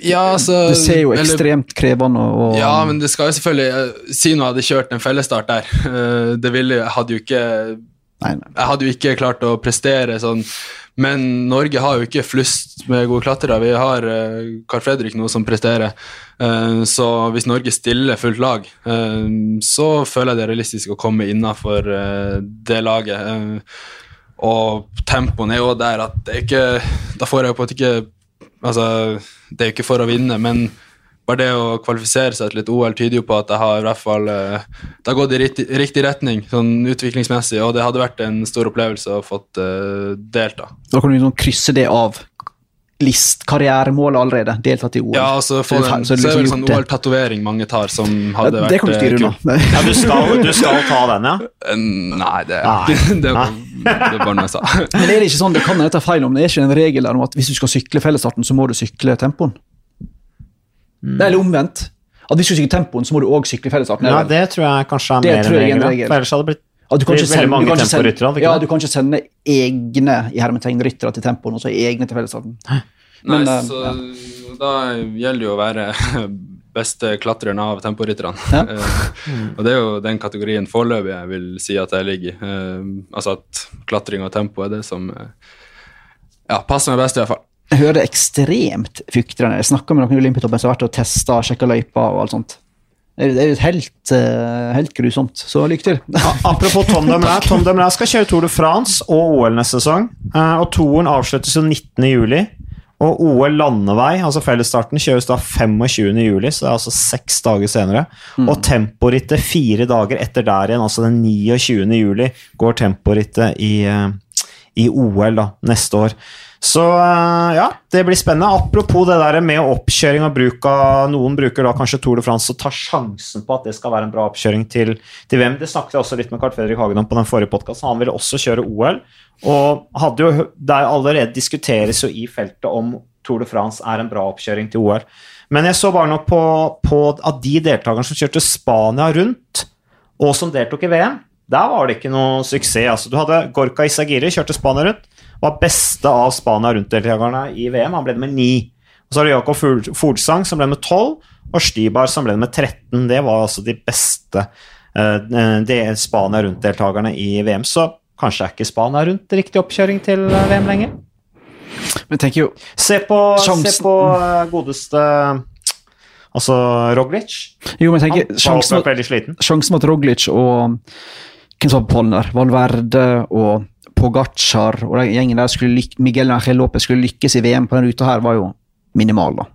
[0.00, 3.70] Ja, altså Det ser jo eller- ekstremt krevende og Ja, men det skal jo selvfølgelig
[4.08, 5.66] Sino Si nå hadde kjørt en fellesstart der.
[5.86, 7.42] Eh, Det ville hadde jo ikke
[8.22, 8.52] Nei, nei.
[8.54, 10.44] Jeg hadde jo ikke klart å prestere sånn,
[10.96, 13.58] men Norge har jo ikke flust med gode klatrere.
[13.58, 15.90] Vi har uh, Carl Fredrik nå som presterer,
[16.42, 19.26] Eh, så hvis Norge stiller fullt lag, eh,
[19.62, 21.86] så føler jeg det er realistisk å komme innafor
[22.42, 23.20] det laget.
[23.20, 23.76] Eh,
[24.42, 26.62] og tempoen er jo der at det ikke
[27.20, 28.06] Da får jeg på en måte ikke
[28.62, 28.86] Altså,
[29.50, 30.66] det er jo ikke for å vinne, men
[31.26, 33.86] bare det å kvalifisere seg til et OL tyder jo på at jeg har i
[33.86, 34.64] hvert fall eh,
[34.98, 38.70] Det har gått i riktig, riktig retning sånn utviklingsmessig, og det hadde vært en stor
[38.70, 40.72] opplevelse å fått uh, delta.
[40.90, 42.18] Da kan du liksom krysse det av
[43.02, 44.54] list, karrieremålet allerede.
[44.64, 45.14] Deltatt i OL.
[45.16, 46.76] Ja, altså for Så det den, så så er det liksom sånn.
[46.78, 49.44] OL-tatovering mange tar, som Ja, hadde vært det kan du eh, styre kult.
[49.44, 49.56] unna.
[49.72, 51.34] Ja, du skal, du skal ta den, ja?
[51.72, 51.76] Eh,
[52.22, 52.96] Nei, det, Nei.
[53.26, 54.62] det, var, det var bare noe jeg sa.
[54.98, 56.76] Men er det ikke sånn, det kan jeg ta feil om, det er ikke en
[56.82, 59.54] regel der om at hvis du skal sykle fellesstarten, så må du sykle tempoen?
[61.02, 61.16] Mm.
[61.18, 61.86] Det er litt omvendt.
[62.30, 64.06] At hvis du skal sykle tempoen, så må du òg sykle fellesstarten.
[64.08, 66.06] Ja, det tror jeg kanskje er Det mer enn en regel.
[66.06, 68.66] For ellers hadde det blitt At du kan sende, du kan sende, hadde ja, du
[68.68, 72.54] kan ikke sende egne i hermetegn ryttere til tempoen, og så egne til fellesstarten.
[73.24, 73.92] Men, Nei, eh, så ja.
[74.58, 75.84] da gjelder det jo å være
[76.78, 78.34] beste klatreren av temporytterne.
[78.52, 78.64] Ja.
[79.22, 82.48] Eh, og det er jo den kategorien foreløpig jeg vil si at jeg ligger i.
[82.48, 87.30] Eh, altså at klatring og tempo er det som ja, passer meg best, i hvert
[87.30, 87.44] fall.
[87.70, 89.60] Jeg hører det ekstremt fyktrende.
[89.60, 92.34] Jeg snakka med noen i Olympiatoppen som har vært og testa, sjekka løypa og alt
[92.34, 92.56] sånt.
[93.20, 94.12] Det er- er helt,
[94.74, 95.36] helt grusomt.
[95.38, 96.00] Så lykke til.
[96.48, 97.46] Apropos Tom Dumoulin.
[97.46, 100.08] Tom Dumoulin skal kjøre Tour de France og OL neste sesong.
[100.34, 102.48] Og Touren avsluttes jo 19.
[103.02, 106.12] Og OL landevei, altså fellesstarten, kjøres da 25.
[106.22, 108.04] juli, så det er altså seks dager senere.
[108.46, 111.88] Og temporittet fire dager etter der igjen, altså den 29.
[111.98, 112.30] juli,
[112.62, 114.08] går temporittet i, eh,
[114.78, 116.16] i OL da, neste år.
[116.62, 118.46] Så eh, ja, det blir spennende.
[118.54, 122.52] Apropos det der med oppkjøring og bruk av Noen bruker da kanskje Tour de France
[122.54, 124.94] og tar sjansen på at det skal være en bra oppkjøring til,
[125.26, 125.58] til VM.
[125.58, 127.90] Det snakket jeg også litt med Carl Fredrik Hagen om på den forrige podkasten.
[127.90, 129.00] Han ville også kjøre OL.
[129.42, 132.94] Og jo, det er allerede diskuteres jo i feltet om
[133.26, 135.02] Tour de France er en bra oppkjøring til OL.
[135.52, 136.42] Men jeg så bare nå på,
[136.86, 139.66] på av de deltakerne som kjørte Spania rundt,
[140.22, 141.18] og som deltok i VM.
[141.52, 142.86] Der var det ikke noe suksess.
[142.88, 145.10] Altså, du hadde Gorka Isagiri, kjørte Spania rundt.
[145.42, 147.96] Var beste av Spania rundt-deltakerne i VM.
[147.98, 148.52] Han ble med ni.
[149.08, 149.58] Og så har du Jakob
[149.98, 151.18] Fuglsang, som ble med tolv,
[151.52, 153.08] og Stybar, som ble med 13.
[153.10, 154.46] Det var altså de beste
[154.96, 157.66] uh, Spania rundt-deltakerne i VM.
[157.66, 157.90] Så
[158.22, 160.92] kanskje er ikke Spania rundt riktig oppkjøring til eh, VM lenger.
[162.08, 163.92] Men tenk jo Se på, se på
[164.52, 165.00] godeste
[166.32, 166.54] Altså
[166.96, 167.34] Roglic.
[167.80, 169.36] Jo, men tenk, Han tenker var sjansen, veldig sliten.
[169.40, 170.78] sjansen mot Roglic og
[171.60, 172.30] Hvem som var på pallen der?
[172.34, 173.66] Valverde og
[174.02, 177.92] Pogacar og den gjengen der skulle Miguel Angel Lopez skulle lykkes i VM på denne
[177.92, 178.52] ruta her, var jo
[178.98, 179.48] minimal, da.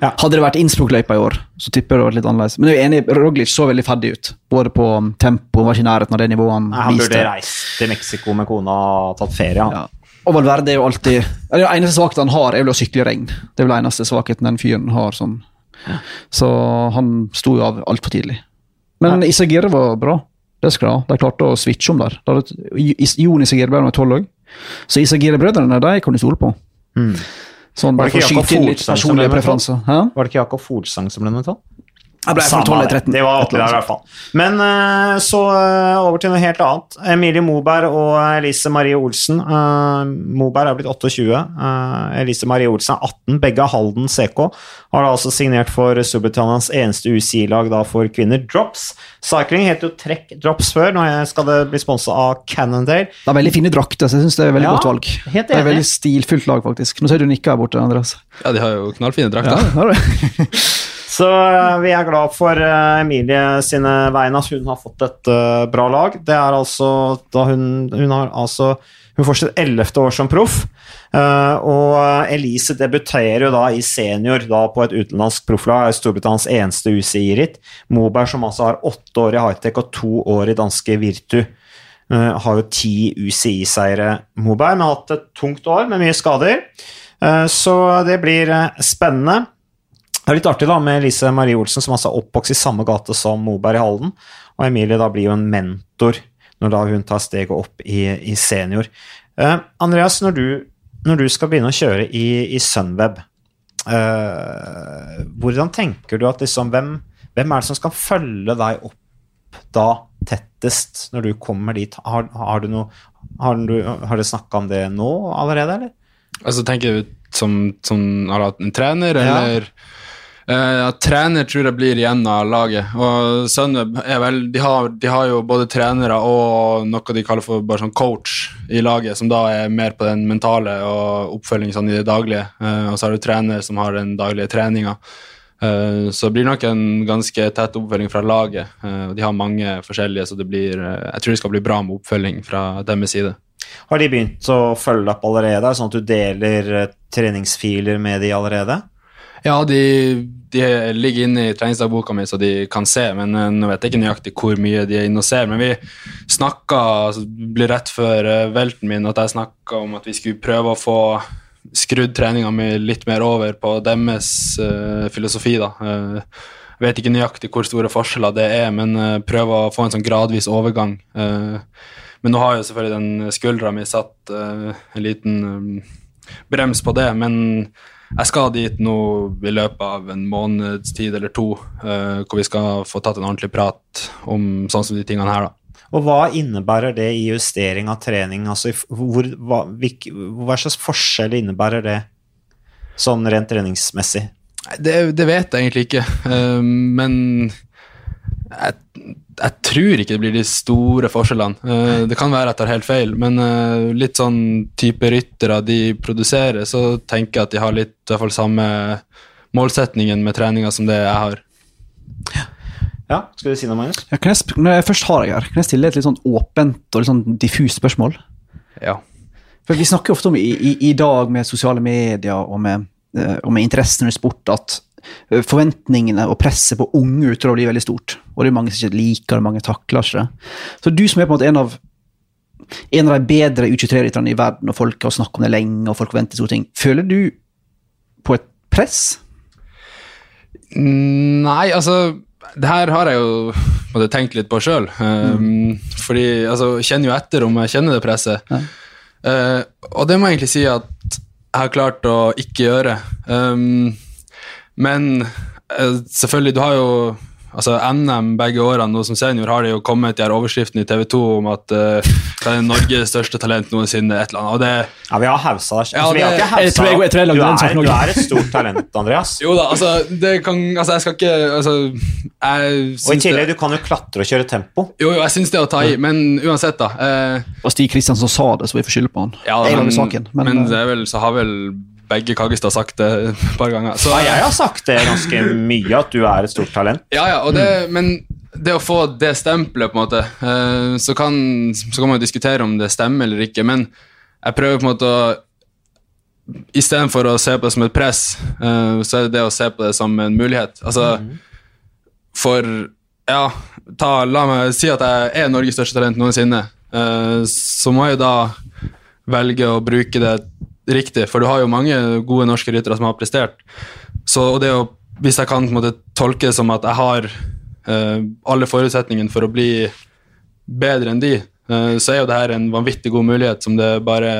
[0.00, 0.14] Ja.
[0.16, 2.56] Hadde det vært Innsbruck-løypa i år, så tipper jeg det var litt annerledes.
[2.60, 4.30] Men jeg er enig, Roglic så veldig ferdig ut.
[4.52, 7.10] Både på um, tempo, var ikke i nærheten av det nivået han, Nei, han viste.
[7.10, 8.76] burde reist til Mexico med kona
[9.10, 9.66] og tatt ferie.
[9.66, 9.76] Han.
[9.76, 10.16] Ja.
[10.28, 13.04] Og Valverde er jo alltid Det Den eneste svakheten han har, er vel å sykle
[13.04, 13.28] i regn.
[13.28, 15.16] Det er vel eneste svakheten den fyren har.
[15.16, 15.38] Sånn.
[16.32, 16.48] Så
[16.96, 18.40] han sto jo av altfor tidlig.
[19.00, 20.18] Men Isagir var bra.
[20.60, 21.04] Det skal de ha.
[21.08, 22.18] De klarte å switche om der.
[22.98, 24.26] Is- Jon Isagir ble med tolv òg.
[24.90, 26.50] Så Isagir-brødrene de kan du stole på.
[27.76, 28.46] Sånn, Var det ikke Jakob?
[30.16, 30.24] Var
[30.58, 31.60] Folsang som ble nummer tolv?
[32.20, 32.88] Jeg ble Samme 12 det.
[33.00, 33.14] 13.
[33.14, 34.00] Det var oppi der i hvert fall.
[34.36, 36.98] Men uh, så uh, over til noe helt annet.
[37.14, 39.38] Emilie Moberg og Elise Marie Olsen.
[39.40, 40.04] Uh,
[40.36, 41.24] Moberg er blitt 28.
[41.32, 43.38] eh, Elise Marie Olsen er 18.
[43.40, 44.42] Begge er Halden CK.
[44.92, 48.90] Har da altså signert for Storbritannias eneste UCI-lag for kvinner, Drops.
[49.24, 50.92] Cycling het jo Trekk Drops før.
[50.96, 53.08] Nå skal det bli sponsa av Cannondale.
[53.14, 55.10] Det er veldig fine drakter, så jeg synes det er veldig Ja, godt valg.
[55.32, 57.00] helt Det er veldig stilfullt lag, faktisk.
[57.00, 58.16] Nå ser du nikka her borte, Andreas.
[58.44, 59.72] Ja, de har jo knallfine Ja, drakter.
[59.78, 60.58] har du?
[61.20, 65.28] Så eh, vi er glad for eh, Emilie sine vegne at hun har fått et
[65.28, 66.16] eh, bra lag.
[66.24, 66.88] Det er altså
[67.34, 68.78] da hun, hun har altså
[69.18, 70.62] Hun får sitt ellevte år som proff.
[71.12, 77.58] og Elise debuterer jo da i senior da på et utenlandsk profflag, Storbritannias eneste UCI-ritt.
[77.92, 81.42] Moberg, som altså har åtte år i hightech og to år i danske Virtu.
[82.08, 86.62] har jo ti UCI-seire, Moberg, har hatt et tungt år med mye skader.
[87.50, 87.76] Så
[88.08, 89.50] det blir spennende.
[90.20, 92.84] Det er litt artig da med Lise Marie Olsen, som altså er oppvokst i samme
[92.88, 94.12] gate som Moberg i Halden.
[94.58, 96.20] Og Emilie da blir jo en mentor
[96.60, 98.88] når da hun tar steget opp i, i senior.
[99.40, 100.46] Uh, Andreas, når du,
[101.08, 103.22] når du skal begynne å kjøre i, i Sunweb,
[103.86, 106.98] uh, hvordan tenker du at liksom hvem,
[107.32, 109.88] hvem er det som skal følge deg opp da
[110.28, 111.96] tettest når du kommer dit?
[112.04, 112.90] Har, har du noe
[113.40, 115.90] Har du, har du snakka om det nå allerede, eller?
[116.44, 119.98] Altså tenker du som, som hatt en trener, eller eh,
[120.46, 122.92] ja, Trener tror jeg blir igjen av laget.
[122.98, 127.44] Og Sunweb er vel de har, de har jo både trenere og noe de kaller
[127.44, 131.74] for bare sånn coach i laget, som da er mer på den mentale og oppfølging
[131.74, 132.46] sånn i det daglige.
[132.62, 134.96] Uh, og så har du trener som har den daglige treninga.
[135.60, 138.80] Uh, så det nok en ganske tett oppfølging fra laget.
[139.14, 142.42] De har mange forskjellige, så det blir, jeg tror det skal bli bra med oppfølging
[142.46, 143.36] fra deres side.
[143.90, 148.80] Har de begynt å følge opp allerede, sånn at du deler treningsfiler med de allerede?
[149.44, 149.80] Ja, de,
[150.52, 153.94] de ligger inne i treningsdagboka mi, så de kan se, men eh, nå vet jeg
[153.94, 155.48] ikke nøyaktig hvor mye de er inne og ser.
[155.50, 155.70] Men vi
[156.30, 156.80] snakka
[157.10, 160.74] altså, blir rett før eh, velten min at jeg snakka om at vi skulle prøve
[160.74, 160.98] å få
[161.76, 165.68] skrudd treninga mi litt mer over på deres uh, filosofi, da.
[165.76, 166.46] Uh,
[166.80, 170.04] vet ikke nøyaktig hvor store forskjeller det er, men uh, prøve å få en sånn
[170.04, 170.96] gradvis overgang.
[171.12, 171.60] Uh,
[172.24, 175.82] men nå har jo selvfølgelig den skuldra mi satt uh, en liten
[176.52, 177.36] brems på det, men
[178.10, 178.96] jeg skal dit nå
[179.46, 181.52] i løpet av en måneds tid eller to,
[181.84, 185.48] uh, hvor vi skal få tatt en ordentlig prat om sånn som de tingene her,
[185.48, 185.56] da.
[185.90, 188.44] Og hva innebærer det i justering av trening?
[188.50, 191.96] Altså, hvor, hva, hvilk, hva slags forskjell innebærer det
[193.00, 194.22] sånn rent treningsmessig?
[194.78, 197.14] Det, det vet jeg egentlig ikke, uh, men
[197.50, 201.58] jeg, jeg tror ikke det blir de store forskjellene.
[201.64, 204.40] Eh, det kan være at jeg tar helt feil, men eh, litt sånn
[204.80, 208.66] type ryttere de produserer, så tenker jeg at de har litt i hvert fall samme
[209.56, 211.40] målsetningen med treninga som det jeg har.
[213.10, 214.04] Ja, skal du si noe, Magnus?
[214.12, 216.20] Ja, kan jeg, når jeg først har deg her, kan jeg stille et litt sånn
[216.30, 218.14] åpent og litt sånn diffust spørsmål?
[218.78, 219.00] Ja.
[219.66, 222.86] For Vi snakker jo ofte om i, i, i dag med sosiale medier og med,
[223.18, 224.78] eh, og med interessen i sport at
[225.30, 228.18] forventningene og presset på unge utøvere blir veldig stort.
[228.34, 230.50] Og det er mange som ikke liker det, mange takler ikke det.
[230.84, 231.78] Så du som er på en måte en av
[232.90, 235.96] en av de bedre U23-rytterne i verden, og folk har snakket om det lenge, og
[235.98, 236.66] folk venter store ting.
[236.78, 237.32] Føler du
[238.26, 239.00] på et press?
[240.76, 242.20] Mm, Nei, altså
[242.54, 244.86] Det her har jeg jo tenkt litt på sjøl.
[244.98, 248.46] Um, Fordi altså, jeg kjenner jo etter om jeg kjenner det presset.
[248.50, 248.60] Ja.
[249.20, 252.94] Uh, og det må jeg egentlig si at jeg har klart å ikke gjøre.
[253.26, 253.90] Um,
[254.80, 256.86] men eh, selvfølgelig, du har jo
[257.50, 260.86] Altså NM begge årene nå som senior har det jo kommet de her overskriftene i
[260.86, 261.96] TV 2 om at uh,
[262.44, 264.14] det er Norges største talent noensinne.
[264.22, 264.70] et eller annet, og det
[265.10, 265.90] Ja, vi har hausa deg.
[265.96, 268.52] Ja, Altså, har jeg tror jeg- jeg tror jeg du, er, du er et stort
[268.54, 269.32] talent, Andreas.
[269.42, 273.56] Jo da, altså, det kan, altså Jeg skal ikke altså, jeg Og i tillegg, det,
[273.56, 274.86] du kan jo klatre og kjøre tempo.
[275.02, 276.92] Jo, jo, jeg syns det er å ta i, men uansett, da.
[276.94, 279.34] Eh, Det var Stig Kristiansen som sa det, så vi får skylde på han.
[279.42, 280.30] ja, men, saken.
[280.32, 281.50] Men, men eh, det er vel, så har vel
[282.10, 283.96] begge Kaggestad sagt det et par ganger.
[284.00, 287.04] Så, Ja, jeg har sagt det ganske mye, at du er et stort talent.
[287.14, 288.16] Ja, ja, og det, men
[288.54, 291.34] det å få det stempelet, på en måte, eh, så, kan,
[291.76, 293.86] så kan man jo diskutere om det stemmer eller ikke, men
[294.40, 295.22] jeg prøver på en måte å
[296.74, 298.20] Istedenfor å se på det som et press,
[298.58, 300.80] eh, så er det det å se på det som en mulighet.
[300.82, 301.12] Altså,
[302.34, 302.66] for
[303.30, 303.44] Ja,
[304.00, 306.64] ta, la meg si at jeg er Norges største talent noensinne.
[306.90, 308.50] Eh, så må jeg da
[309.30, 310.32] velge å bruke det
[310.88, 313.60] riktig, for du har jo mange gode norske ryttere som har prestert.
[314.28, 314.86] Så det å,
[315.20, 319.52] hvis jeg kan måte tolke det som at jeg har uh, alle forutsetningene for å
[319.52, 319.88] bli
[320.64, 321.36] bedre enn de,
[321.70, 324.32] uh, så er jo det her en vanvittig god mulighet som det bare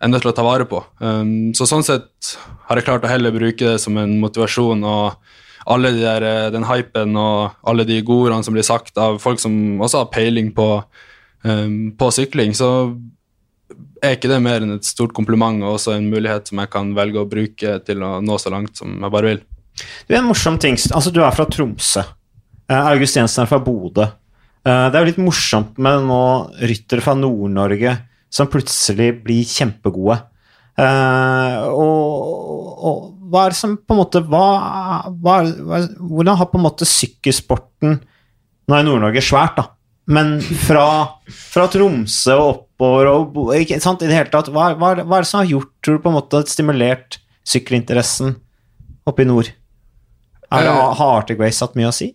[0.00, 0.80] er nødt til å ta vare på.
[1.02, 2.32] Um, så sånn sett
[2.68, 5.36] har jeg klart å heller bruke det som en motivasjon og
[5.70, 9.18] alle de der, eh, den hypen og alle de gode ordene som blir sagt av
[9.20, 10.82] folk som også har peiling på,
[11.44, 12.96] um, på sykling, så
[14.02, 16.92] er ikke det mer enn et stort kompliment og også en mulighet som jeg kan
[16.96, 19.42] velge å bruke til å nå så langt som jeg bare vil.
[20.08, 22.02] Det er en morsom ting Altså, du er fra Tromsø.
[22.70, 24.06] Eh, August Jensen er fra Bodø.
[24.06, 26.22] Eh, det er jo litt morsomt med nå
[26.60, 27.96] ryttere fra Nord-Norge
[28.30, 30.20] som plutselig blir kjempegode.
[30.80, 34.44] Eh, og, og hva er det som på en måte hva,
[35.22, 35.34] hva,
[35.98, 39.66] Hvordan har på en måte sykkelsporten Nå er Nord-Norge svært, da,
[40.06, 40.86] men fra,
[41.28, 45.26] fra Tromsø og oppover og ikke sant, i det hele tatt, hva, hva, hva er
[45.26, 48.36] det som har gjort, tror du, på en måte stimulert sykkelinteressen
[49.06, 49.52] oppe i nord?
[50.50, 50.94] Er, det- Eh.
[50.98, 52.14] har Arctic Race hatt mye å si?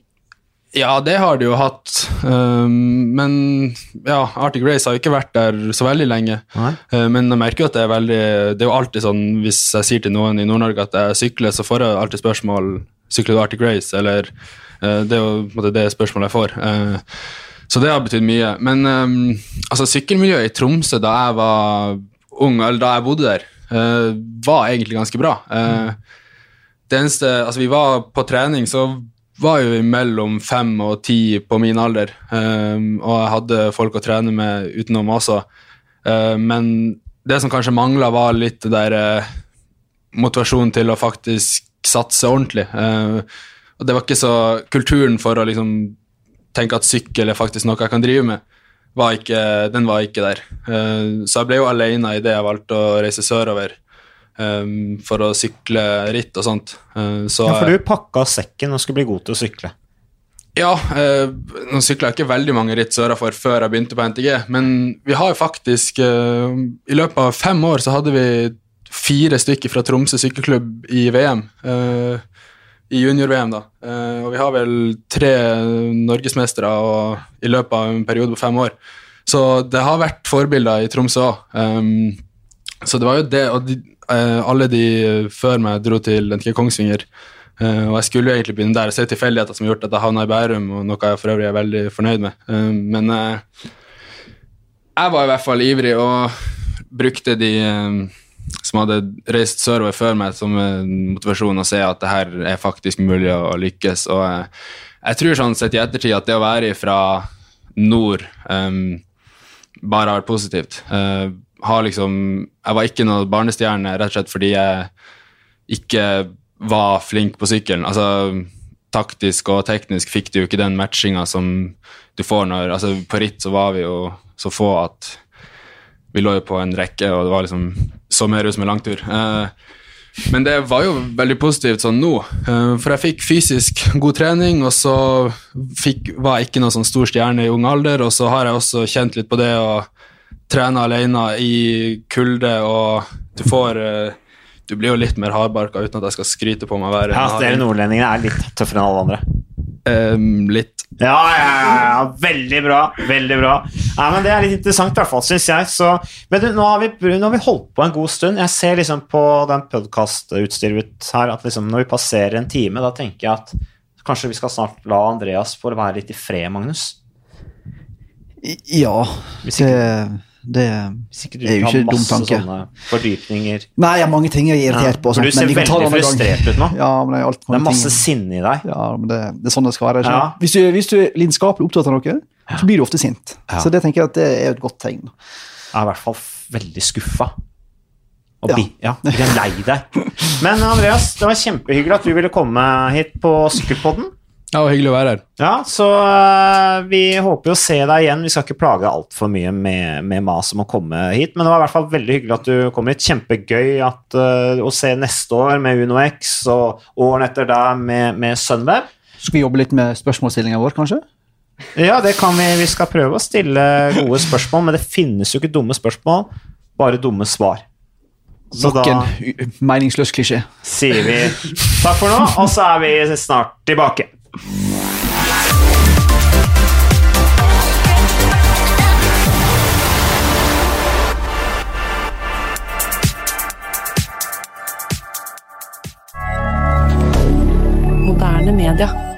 [0.75, 2.09] Ja, det har det jo hatt.
[2.21, 6.41] Um, men ja, Arctic Race har ikke vært der så veldig lenge.
[6.53, 9.61] Uh, men jeg merker jo at det er veldig Det er jo alltid sånn hvis
[9.77, 12.69] jeg sier til noen i Nord-Norge at jeg sykler, så får jeg alltid spørsmål
[13.07, 14.27] Sykler du Arctic Race, eller
[14.83, 16.57] uh, Det er jo på en måte det spørsmålet jeg får.
[16.59, 16.99] Uh,
[17.67, 18.53] så det har betydd mye.
[18.63, 19.17] Men um,
[19.69, 21.97] altså, sykkelmiljøet i Tromsø da jeg var
[22.45, 24.13] ung, eller da jeg bodde der, uh,
[24.45, 25.37] var egentlig ganske bra.
[25.49, 25.93] Uh,
[26.91, 28.87] det eneste Altså, vi var på trening, så
[29.41, 34.03] var jo mellom fem og ti på min alder, um, og jeg hadde folk å
[34.03, 35.41] trene med utenom også.
[36.07, 36.69] Uh, men
[37.25, 39.33] det som kanskje mangla, var litt det der uh,
[40.15, 42.67] motivasjonen til å faktisk satse ordentlig.
[42.71, 43.25] Uh,
[43.75, 44.33] og det var ikke så
[44.71, 45.71] Kulturen for å liksom
[46.55, 48.43] tenke at sykkel er faktisk noe jeg kan drive med,
[48.95, 49.39] var ikke,
[49.73, 50.39] den var ikke der.
[50.71, 54.69] Eh, så jeg ble jo alene i det jeg valgte å reise sørover eh,
[55.03, 55.83] for å sykle
[56.15, 56.77] ritt og sånt.
[56.95, 59.73] Eh, så, Ja, for du pakka sekken og skulle bli god til å sykle.
[60.55, 61.27] ja, eh,
[61.73, 64.69] nå sykla jeg ikke veldig mange ritt sørafor før jeg begynte på NTG, men
[65.03, 68.27] vi har jo faktisk I løpet av fem år så hadde vi
[68.95, 71.41] fire stykker fra Tromsø sykkelklubb i VM.
[71.67, 72.23] eh,
[72.93, 73.63] I junior-VM, da.
[73.81, 74.73] Eh, og vi har vel
[75.09, 75.33] tre
[75.95, 76.69] norgesmestere
[77.41, 78.75] i løpet av en periode på fem år.
[79.25, 81.37] Så det har vært forbilder i Tromsø òg.
[82.85, 83.79] så det var jo det, og de,
[84.09, 87.05] eh, alle de før meg dro til NTG Kongsvinger.
[87.59, 88.91] Eh, og jeg skulle jo egentlig begynne der.
[88.91, 91.19] Så det er tilfeldigheter som har gjort at jeg havna i Bærum, og noe jeg
[91.21, 92.33] for øvrig er veldig fornøyd med.
[92.49, 93.09] Eh, men
[94.95, 96.31] jeg var i hvert fall ivrig og
[96.95, 97.97] brukte de eh,
[98.65, 98.99] som hadde
[99.31, 100.53] reist sørover før meg, som
[101.15, 104.07] motivasjon å se at det her er faktisk mulig å lykkes.
[104.13, 104.67] Og eh,
[105.11, 106.97] jeg tror sånn sett i ettertid at det å være fra
[107.75, 108.97] nord um,
[109.83, 110.79] bare har vært positivt.
[110.89, 111.35] Uh,
[111.65, 112.15] har liksom,
[112.45, 116.05] jeg var ikke noen barnestjerne rett og slett fordi jeg ikke
[116.69, 117.85] var flink på sykkelen.
[117.87, 118.45] Altså,
[118.95, 121.47] taktisk og teknisk fikk du jo ikke den matchinga som
[122.15, 125.09] du får når altså, På ritt så var vi jo så få at
[126.15, 127.65] vi lå jo på en rekke, og det var liksom
[128.15, 129.01] så mer ut som en langtur.
[129.03, 129.47] Eh,
[130.31, 132.13] men det var jo veldig positivt sånn nå,
[132.47, 134.95] eh, for jeg fikk fysisk god trening, og så
[135.81, 138.61] fikk, var jeg ikke noen sånn stor stjerne i ung alder, og så har jeg
[138.61, 139.81] også kjent litt på det å
[140.51, 141.53] trene alene i
[142.11, 143.03] kulde, og
[143.35, 144.13] du får eh,
[144.65, 147.13] Du blir jo litt mer hardbarka uten at jeg skal skryte på meg å være
[147.13, 147.59] Ja, altså, Dere harding.
[147.61, 149.19] nordlendingene er litt tøffere enn alle andre.
[149.85, 150.17] Eh,
[150.49, 150.85] litt.
[150.97, 152.79] Ja, ja, ja, ja, veldig bra.
[153.09, 153.55] Veldig bra.
[153.97, 155.69] Nei, men Det er litt interessant, i hvert fall, syns jeg.
[155.69, 155.91] Så,
[156.31, 158.41] men du, nå, har vi, nå har vi holdt på en god stund.
[158.41, 162.93] Jeg ser liksom på den podkastutstyret her at liksom når vi passerer en time, da
[162.95, 163.55] tenker jeg at
[164.05, 166.87] kanskje vi skal snart la Andreas få være litt i fred, Magnus.
[168.69, 168.99] Ja,
[169.41, 169.73] Hvis det,
[170.47, 170.65] det
[171.15, 172.37] Sikkert du er jo har ikke dum masse tanke.
[172.39, 172.57] sånne
[172.89, 173.65] fordypninger.
[173.81, 175.13] Nei, jeg har mange ting jeg er irritert på.
[175.15, 176.69] sånt, du ser veldig frustrert ut nå.
[176.77, 178.67] Ja, men det er, Det er masse sinne i deg.
[178.69, 180.05] Ja, men det, det er sånn det skal være.
[180.05, 180.21] Ja.
[180.41, 182.17] Hvis, du, hvis du er lidenskapelig opptatt av noe,
[182.59, 183.37] så blir du ofte sint.
[183.57, 185.09] Så det tenker jeg at det er et godt tegn.
[185.09, 186.17] Jeg er i hvert fall
[186.55, 187.31] veldig skuffa.
[188.45, 188.57] Ja.
[188.83, 189.95] ja, jeg er lei deg.
[190.45, 192.61] Men Andreas, det var kjempehyggelig at du ville komme
[192.93, 194.11] hit på Sykkelpodden.
[194.53, 195.21] Ja, og hyggelig å være her.
[195.41, 198.21] Ja, så uh, vi håper jo å se deg igjen.
[198.23, 201.51] Vi skal ikke plage altfor mye med, med mas om å komme hit, men det
[201.51, 203.03] var i hvert fall veldig hyggelig at du kom hit.
[203.03, 208.39] Kjempegøy at, uh, å se neste år med UnoX og årene etter der med, med
[208.39, 208.87] Sunweb.
[209.17, 211.01] Skal vi jobbe litt med spørsmålsstillinga vår, kanskje?
[211.79, 212.47] Ja, det kan vi.
[212.61, 213.63] Vi skal prøve å stille
[213.97, 216.27] gode spørsmål, men det finnes jo ikke dumme spørsmål,
[216.79, 217.65] bare dumme svar.
[218.55, 220.43] Så Nok en meningsløs klisjé.
[220.63, 221.17] sier vi
[221.81, 224.14] takk for nå, og så er vi snart tilbake.
[238.03, 239.14] Moderne media.